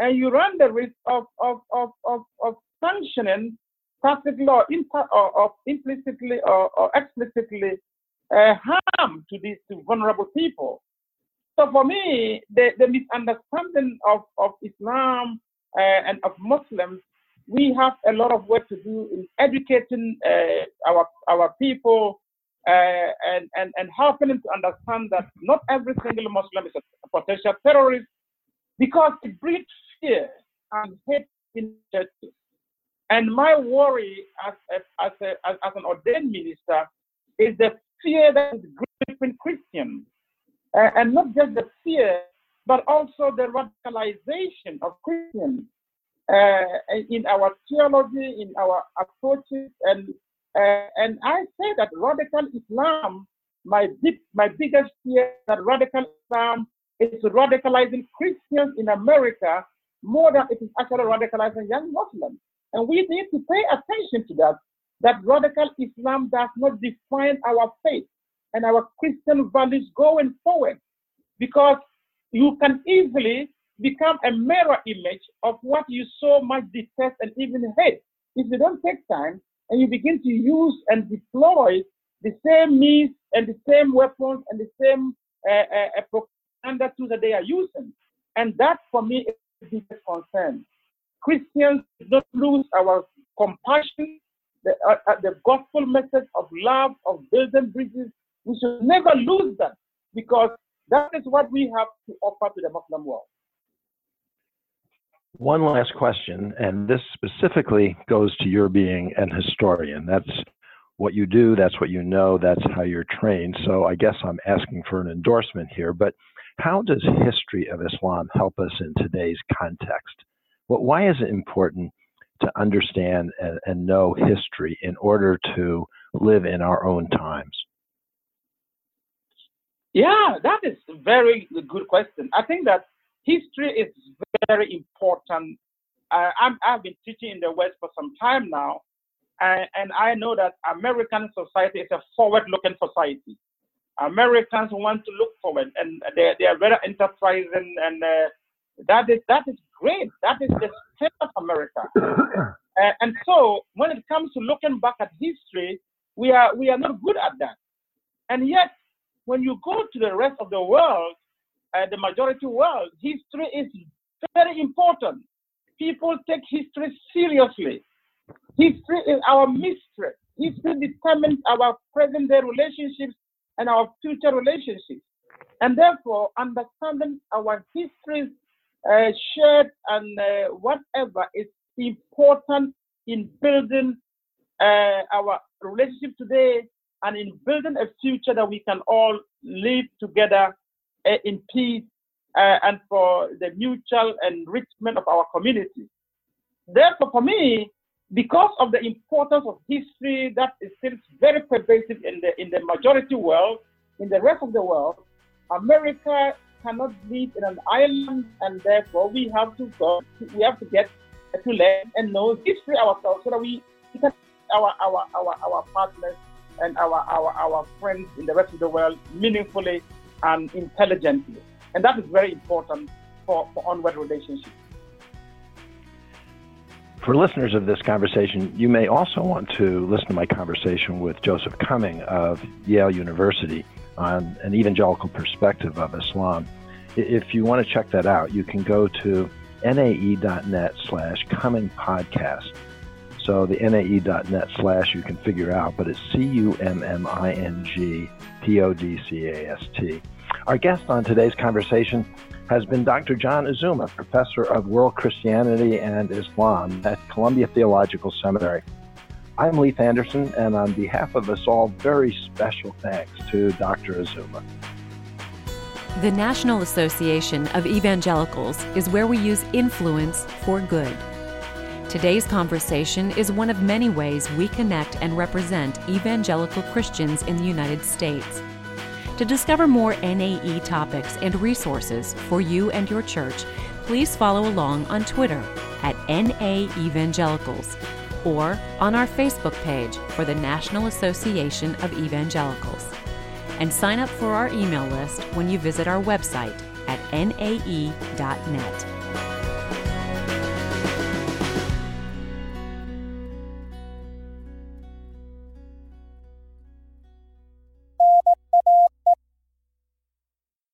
and 0.00 0.16
you 0.16 0.30
run 0.30 0.58
the 0.58 0.72
risk 0.72 0.94
of, 1.06 1.24
of, 1.40 1.60
of, 1.72 1.90
of, 2.06 2.20
of 2.42 2.54
sanctioning 2.82 3.56
tacitly 4.04 4.46
or, 4.48 4.66
or, 5.12 5.30
or 5.30 5.52
implicitly 5.66 6.38
or, 6.44 6.70
or 6.70 6.90
explicitly 6.94 7.72
uh, 8.34 8.54
harm 8.64 9.24
to 9.30 9.38
these 9.42 9.58
to 9.70 9.82
vulnerable 9.86 10.26
people. 10.36 10.82
So 11.58 11.70
for 11.70 11.84
me, 11.84 12.40
the, 12.54 12.70
the 12.78 12.88
misunderstanding 12.88 13.98
of, 14.08 14.22
of 14.38 14.52
Islam 14.62 15.38
uh, 15.78 16.00
and 16.08 16.18
of 16.24 16.32
Muslims, 16.38 17.00
we 17.46 17.76
have 17.78 17.94
a 18.06 18.12
lot 18.12 18.32
of 18.32 18.46
work 18.46 18.68
to 18.70 18.76
do 18.82 19.08
in 19.12 19.26
educating 19.38 20.16
uh, 20.24 20.90
our 20.90 21.06
our 21.28 21.54
people 21.60 22.20
uh, 22.66 23.10
and, 23.34 23.48
and, 23.56 23.72
and 23.76 23.88
helping 23.96 24.28
them 24.28 24.40
to 24.42 24.48
understand 24.54 25.08
that 25.10 25.26
not 25.42 25.60
every 25.68 25.94
single 26.02 26.30
Muslim 26.30 26.66
is 26.66 26.72
a 26.76 27.20
potential 27.20 27.54
terrorist 27.66 28.06
because 28.78 29.12
it 29.22 29.38
breeds 29.40 29.66
fear 30.00 30.30
and 30.72 30.96
hate 31.08 31.26
in 31.54 31.74
churches. 31.92 32.34
And 33.10 33.34
my 33.34 33.58
worry 33.58 34.26
as, 34.46 34.54
a, 34.70 35.04
as, 35.04 35.12
a, 35.20 35.30
as, 35.48 35.56
as 35.64 35.72
an 35.74 35.84
ordained 35.84 36.30
minister 36.30 36.88
is 37.38 37.56
the 37.58 37.72
fear 38.02 38.32
that 38.32 38.54
is 38.54 38.64
gripping 39.06 39.36
Christians 39.40 40.04
uh, 40.76 40.90
and 40.96 41.12
not 41.12 41.34
just 41.34 41.54
the 41.54 41.64
fear, 41.82 42.20
but 42.66 42.84
also 42.86 43.34
the 43.36 43.48
radicalization 43.48 44.78
of 44.82 44.92
Christians 45.02 45.62
uh, 46.32 47.02
in 47.08 47.26
our 47.26 47.52
theology, 47.68 48.42
in 48.42 48.52
our 48.58 48.84
approaches, 49.00 49.70
and 49.82 50.08
uh, 50.58 50.86
and 50.96 51.18
I 51.24 51.44
say 51.60 51.74
that 51.76 51.90
radical 51.94 52.46
Islam, 52.54 53.26
my 53.64 53.88
big, 54.02 54.18
my 54.34 54.48
biggest 54.48 54.90
fear 55.04 55.32
that 55.46 55.64
radical 55.64 56.04
Islam 56.24 56.66
is 56.98 57.22
radicalizing 57.22 58.06
Christians 58.14 58.74
in 58.78 58.88
America 58.88 59.64
more 60.02 60.32
than 60.32 60.46
it 60.50 60.58
is 60.62 60.70
actually 60.80 61.04
radicalizing 61.04 61.68
young 61.68 61.92
Muslims, 61.92 62.38
and 62.72 62.88
we 62.88 63.06
need 63.08 63.26
to 63.30 63.44
pay 63.50 63.62
attention 63.70 64.26
to 64.28 64.34
that. 64.34 64.56
That 65.02 65.16
radical 65.24 65.70
Islam 65.78 66.28
does 66.30 66.50
not 66.56 66.80
define 66.80 67.38
our 67.46 67.72
faith 67.82 68.04
and 68.54 68.64
our 68.64 68.88
Christian 68.98 69.50
values 69.50 69.90
going 69.94 70.34
forward. 70.44 70.78
Because 71.38 71.78
you 72.32 72.58
can 72.60 72.82
easily 72.86 73.50
become 73.80 74.18
a 74.24 74.30
mirror 74.30 74.78
image 74.86 75.22
of 75.42 75.56
what 75.62 75.84
you 75.88 76.04
so 76.20 76.40
much 76.42 76.64
detest 76.72 77.16
and 77.20 77.32
even 77.38 77.72
hate. 77.78 78.00
If 78.36 78.46
you 78.50 78.58
don't 78.58 78.80
take 78.84 79.06
time 79.08 79.40
and 79.70 79.80
you 79.80 79.86
begin 79.88 80.22
to 80.22 80.28
use 80.28 80.74
and 80.88 81.08
deploy 81.08 81.80
the 82.22 82.36
same 82.46 82.78
means 82.78 83.10
and 83.32 83.46
the 83.46 83.56
same 83.68 83.94
weapons 83.94 84.44
and 84.50 84.60
the 84.60 84.68
same 84.80 85.16
uh, 85.50 85.64
uh, 85.74 86.02
propaganda 86.10 86.92
tools 86.96 87.08
that 87.08 87.22
they 87.22 87.32
are 87.32 87.42
using. 87.42 87.92
And 88.36 88.54
that, 88.58 88.78
for 88.92 89.02
me, 89.02 89.26
is 89.62 89.68
the 89.70 89.80
biggest 89.80 90.04
concern. 90.06 90.64
Christians 91.22 91.82
don't 92.10 92.26
lose 92.34 92.66
our 92.76 93.04
compassion, 93.38 94.20
the, 94.64 94.74
uh, 94.88 94.96
uh, 95.06 95.14
the 95.22 95.38
gospel 95.44 95.86
message 95.86 96.28
of 96.34 96.48
love, 96.52 96.92
of 97.06 97.20
building 97.30 97.70
bridges. 97.70 98.10
We 98.44 98.58
should 98.60 98.82
never 98.82 99.10
lose 99.14 99.56
that 99.58 99.74
because 100.14 100.50
that 100.88 101.10
is 101.14 101.22
what 101.24 101.50
we 101.50 101.72
have 101.76 101.88
to 102.08 102.16
offer 102.22 102.52
to 102.54 102.60
the 102.62 102.70
Muslim 102.70 103.04
world. 103.04 103.22
One 105.34 105.64
last 105.64 105.94
question, 105.96 106.52
and 106.58 106.88
this 106.88 107.00
specifically 107.14 107.96
goes 108.08 108.36
to 108.38 108.48
your 108.48 108.68
being 108.68 109.12
an 109.16 109.30
historian. 109.30 110.04
That's 110.04 110.28
what 110.96 111.14
you 111.14 111.24
do, 111.24 111.56
that's 111.56 111.80
what 111.80 111.88
you 111.88 112.02
know, 112.02 112.36
that's 112.36 112.60
how 112.74 112.82
you're 112.82 113.06
trained. 113.18 113.56
So 113.64 113.84
I 113.86 113.94
guess 113.94 114.16
I'm 114.22 114.38
asking 114.46 114.82
for 114.90 115.00
an 115.00 115.10
endorsement 115.10 115.68
here, 115.74 115.94
but 115.94 116.14
how 116.58 116.82
does 116.82 117.04
history 117.24 117.68
of 117.68 117.80
Islam 117.84 118.28
help 118.34 118.58
us 118.58 118.72
in 118.80 118.94
today's 118.98 119.38
context? 119.56 120.16
Well, 120.68 120.82
why 120.82 121.08
is 121.08 121.16
it 121.20 121.28
important 121.28 121.92
to 122.42 122.50
understand 122.56 123.30
and, 123.40 123.58
and 123.66 123.86
know 123.86 124.14
history 124.14 124.78
in 124.82 124.96
order 124.96 125.38
to 125.56 125.86
live 126.14 126.44
in 126.44 126.62
our 126.62 126.84
own 126.84 127.08
times? 127.10 127.56
Yeah, 129.92 130.36
that 130.42 130.60
is 130.62 130.76
a 130.88 130.94
very 131.02 131.48
good 131.68 131.88
question. 131.88 132.30
I 132.32 132.42
think 132.42 132.64
that 132.66 132.86
history 133.24 133.72
is 133.72 133.92
very 134.46 134.72
important. 134.72 135.58
Uh, 136.12 136.30
i 136.40 136.50
have 136.62 136.82
been 136.82 136.94
teaching 137.04 137.30
in 137.30 137.40
the 137.40 137.52
West 137.52 137.74
for 137.80 137.90
some 137.94 138.14
time 138.20 138.50
now, 138.50 138.80
and, 139.40 139.68
and 139.74 139.92
I 139.92 140.14
know 140.14 140.36
that 140.36 140.54
American 140.76 141.28
society 141.34 141.80
is 141.80 141.88
a 141.90 142.00
forward-looking 142.16 142.76
society. 142.84 143.36
Americans 144.00 144.70
want 144.72 145.04
to 145.04 145.12
look 145.18 145.30
forward, 145.42 145.70
and 145.76 146.02
they, 146.16 146.32
they 146.38 146.46
are 146.46 146.58
very 146.58 146.76
enterprising, 146.84 147.74
and 147.82 148.02
uh, 148.02 148.28
that 148.88 149.10
is 149.10 149.20
that 149.28 149.42
is 149.46 149.56
great. 149.78 150.08
That 150.22 150.38
is 150.40 150.48
the 150.48 150.70
state 150.96 151.12
of 151.20 151.28
America. 151.36 151.82
uh, 151.96 152.92
and 153.00 153.14
so, 153.26 153.60
when 153.74 153.90
it 153.90 154.02
comes 154.08 154.32
to 154.32 154.40
looking 154.40 154.80
back 154.80 154.94
at 155.00 155.10
history, 155.20 155.80
we 156.16 156.30
are 156.30 156.54
we 156.54 156.70
are 156.70 156.78
not 156.78 157.02
good 157.02 157.16
at 157.16 157.32
that. 157.40 157.56
And 158.30 158.48
yet, 158.48 158.70
when 159.26 159.42
you 159.42 159.58
go 159.64 159.84
to 159.92 159.98
the 159.98 160.14
rest 160.14 160.36
of 160.40 160.50
the 160.50 160.62
world, 160.62 161.14
uh, 161.76 161.86
the 161.90 161.98
majority 161.98 162.46
world, 162.46 162.90
history 163.00 163.46
is 163.54 163.66
very 164.34 164.60
important. 164.60 165.22
People 165.78 166.16
take 166.28 166.42
history 166.48 166.98
seriously. 167.12 167.84
History 168.56 169.00
is 169.06 169.20
our 169.28 169.46
mystery. 169.46 170.14
History 170.38 170.74
determines 170.80 171.38
our 171.48 171.76
present 171.92 172.30
day 172.30 172.40
relationships 172.40 173.14
and 173.60 173.68
our 173.68 173.92
future 174.00 174.34
relationships. 174.34 175.04
And 175.60 175.76
therefore, 175.76 176.30
understanding 176.38 177.20
our 177.32 177.64
histories, 177.74 178.30
uh, 178.90 179.10
shared 179.34 179.70
and 179.88 180.18
uh, 180.18 180.48
whatever 180.48 181.26
is 181.34 181.46
important 181.76 182.74
in 183.06 183.28
building 183.42 183.96
uh, 184.58 185.02
our 185.12 185.38
relationship 185.60 186.16
today 186.16 186.62
and 187.02 187.16
in 187.16 187.38
building 187.44 187.76
a 187.76 187.86
future 188.00 188.32
that 188.32 188.48
we 188.48 188.60
can 188.60 188.80
all 188.86 189.18
live 189.44 189.84
together 190.00 190.56
uh, 191.06 191.16
in 191.24 191.42
peace 191.52 191.84
uh, 192.38 192.58
and 192.62 192.80
for 192.88 193.28
the 193.40 193.50
mutual 193.56 194.14
enrichment 194.26 194.96
of 194.96 195.06
our 195.06 195.26
community. 195.34 195.88
Therefore, 196.66 197.10
for 197.10 197.22
me, 197.22 197.70
because 198.12 198.50
of 198.58 198.72
the 198.72 198.80
importance 198.80 199.44
of 199.46 199.58
history 199.68 200.32
that 200.36 200.54
is 200.60 200.70
still 200.78 200.92
very 201.20 201.40
pervasive 201.42 201.98
in 202.04 202.20
the 202.20 202.40
in 202.40 202.50
the 202.50 202.60
majority 202.64 203.14
world, 203.14 203.58
in 203.98 204.08
the 204.08 204.20
rest 204.20 204.42
of 204.42 204.52
the 204.52 204.62
world, 204.62 204.96
America 205.50 206.34
cannot 206.62 206.92
live 207.08 207.30
in 207.36 207.44
an 207.44 207.58
island, 207.70 208.26
and 208.40 208.60
therefore 208.62 209.08
we 209.08 209.30
have 209.34 209.56
to 209.56 209.66
go. 209.78 210.02
We 210.34 210.42
have 210.42 210.58
to 210.60 210.66
get 210.66 210.90
to 211.44 211.50
learn 211.50 211.92
and 211.94 212.12
know 212.12 212.34
history 212.44 212.76
ourselves, 212.76 213.22
so 213.24 213.30
that 213.30 213.40
we, 213.40 213.62
can 214.00 214.12
our 214.54 214.74
our 214.80 215.04
our 215.14 215.36
our 215.46 215.64
partners 215.72 216.16
and 216.60 216.76
our 216.78 217.00
our 217.08 217.32
our 217.32 217.66
friends 217.78 218.08
in 218.18 218.26
the 218.26 218.34
rest 218.34 218.52
of 218.52 218.58
the 218.58 218.68
world 218.68 218.98
meaningfully 219.14 219.82
and 220.24 220.52
intelligently, 220.54 221.40
and 221.74 221.84
that 221.84 221.98
is 221.98 222.04
very 222.10 222.32
important 222.32 222.90
for, 223.24 223.48
for 223.54 223.62
onward 223.66 223.96
relationships. 223.96 224.50
For 227.04 227.16
listeners 227.16 227.54
of 227.54 227.64
this 227.64 227.80
conversation, 227.80 228.52
you 228.54 228.68
may 228.68 228.86
also 228.86 229.22
want 229.22 229.48
to 229.56 229.86
listen 229.86 230.08
to 230.08 230.12
my 230.12 230.26
conversation 230.26 231.00
with 231.00 231.22
Joseph 231.22 231.56
Cumming 231.58 232.02
of 232.02 232.44
Yale 232.66 232.90
University 232.90 233.64
on 233.96 234.36
an 234.42 234.54
evangelical 234.54 235.08
perspective 235.08 235.78
of 235.78 235.94
Islam. 235.94 236.46
If 236.96 237.32
you 237.32 237.44
want 237.44 237.66
to 237.66 237.72
check 237.72 237.90
that 237.92 238.04
out, 238.04 238.34
you 238.34 238.44
can 238.44 238.62
go 238.62 238.86
to 239.02 239.30
nae.net 239.64 240.74
slash 240.84 241.24
Cumming 241.30 241.70
podcast. 241.70 242.52
So 243.24 243.46
the 243.46 243.56
nae.net 243.56 244.48
slash 244.56 244.94
you 244.94 245.00
can 245.00 245.16
figure 245.16 245.52
out, 245.52 245.78
but 245.78 245.88
it's 245.88 246.00
C-U-M-M-I-N-G 246.12 248.10
P-O-D-C-A-S-T. 248.42 250.02
Our 250.46 250.58
guest 250.58 250.82
on 250.88 251.04
today's 251.04 251.34
conversation 251.34 252.04
has 252.50 252.64
been 252.64 252.82
Dr. 252.82 253.14
John 253.14 253.44
Azumah, 253.44 253.88
professor 253.94 254.42
of 254.42 254.66
world 254.66 254.96
Christianity 254.96 255.78
and 255.78 256.10
Islam 256.10 256.82
at 256.84 256.98
Columbia 257.08 257.46
Theological 257.46 258.12
Seminary. 258.20 258.62
I'm 259.38 259.56
Leith 259.56 259.78
Anderson, 259.78 260.34
and 260.36 260.56
on 260.56 260.72
behalf 260.72 261.14
of 261.14 261.30
us 261.30 261.46
all, 261.46 261.68
very 261.78 262.12
special 262.26 262.74
thanks 262.80 263.12
to 263.30 263.52
Dr. 263.52 263.92
Azumah. 263.94 264.42
The 266.00 266.10
National 266.10 266.62
Association 266.62 267.46
of 267.48 267.66
Evangelicals 267.66 268.64
is 268.74 268.88
where 268.88 269.06
we 269.06 269.18
use 269.18 269.44
influence 269.52 270.24
for 270.44 270.60
good. 270.60 270.96
Today's 271.88 272.26
conversation 272.26 273.12
is 273.12 273.30
one 273.30 273.50
of 273.50 273.62
many 273.62 273.90
ways 273.90 274.28
we 274.32 274.48
connect 274.48 274.96
and 275.00 275.16
represent 275.16 275.78
evangelical 275.88 276.64
Christians 276.64 277.22
in 277.22 277.36
the 277.36 277.44
United 277.44 277.84
States. 277.84 278.42
To 279.20 279.26
discover 279.26 279.68
more 279.68 279.94
NAE 279.96 280.60
topics 280.60 281.18
and 281.18 281.38
resources 281.42 282.14
for 282.14 282.40
you 282.40 282.70
and 282.70 282.88
your 282.88 283.02
church, 283.02 283.44
please 283.82 284.16
follow 284.16 284.48
along 284.48 284.86
on 284.86 285.04
Twitter 285.04 285.44
at 285.82 285.94
NA 286.08 286.72
Evangelicals 286.78 287.76
or 288.24 288.58
on 288.78 288.94
our 288.94 289.06
Facebook 289.06 289.52
page 289.62 289.94
for 290.16 290.24
the 290.24 290.34
National 290.34 290.86
Association 290.86 291.74
of 291.82 291.92
Evangelicals. 291.92 292.90
And 293.58 293.70
sign 293.70 293.98
up 293.98 294.08
for 294.08 294.32
our 294.32 294.48
email 294.48 294.86
list 294.86 295.20
when 295.34 295.50
you 295.50 295.58
visit 295.58 295.86
our 295.86 296.02
website 296.02 296.58
at 296.88 296.98
nae.net. 297.12 298.99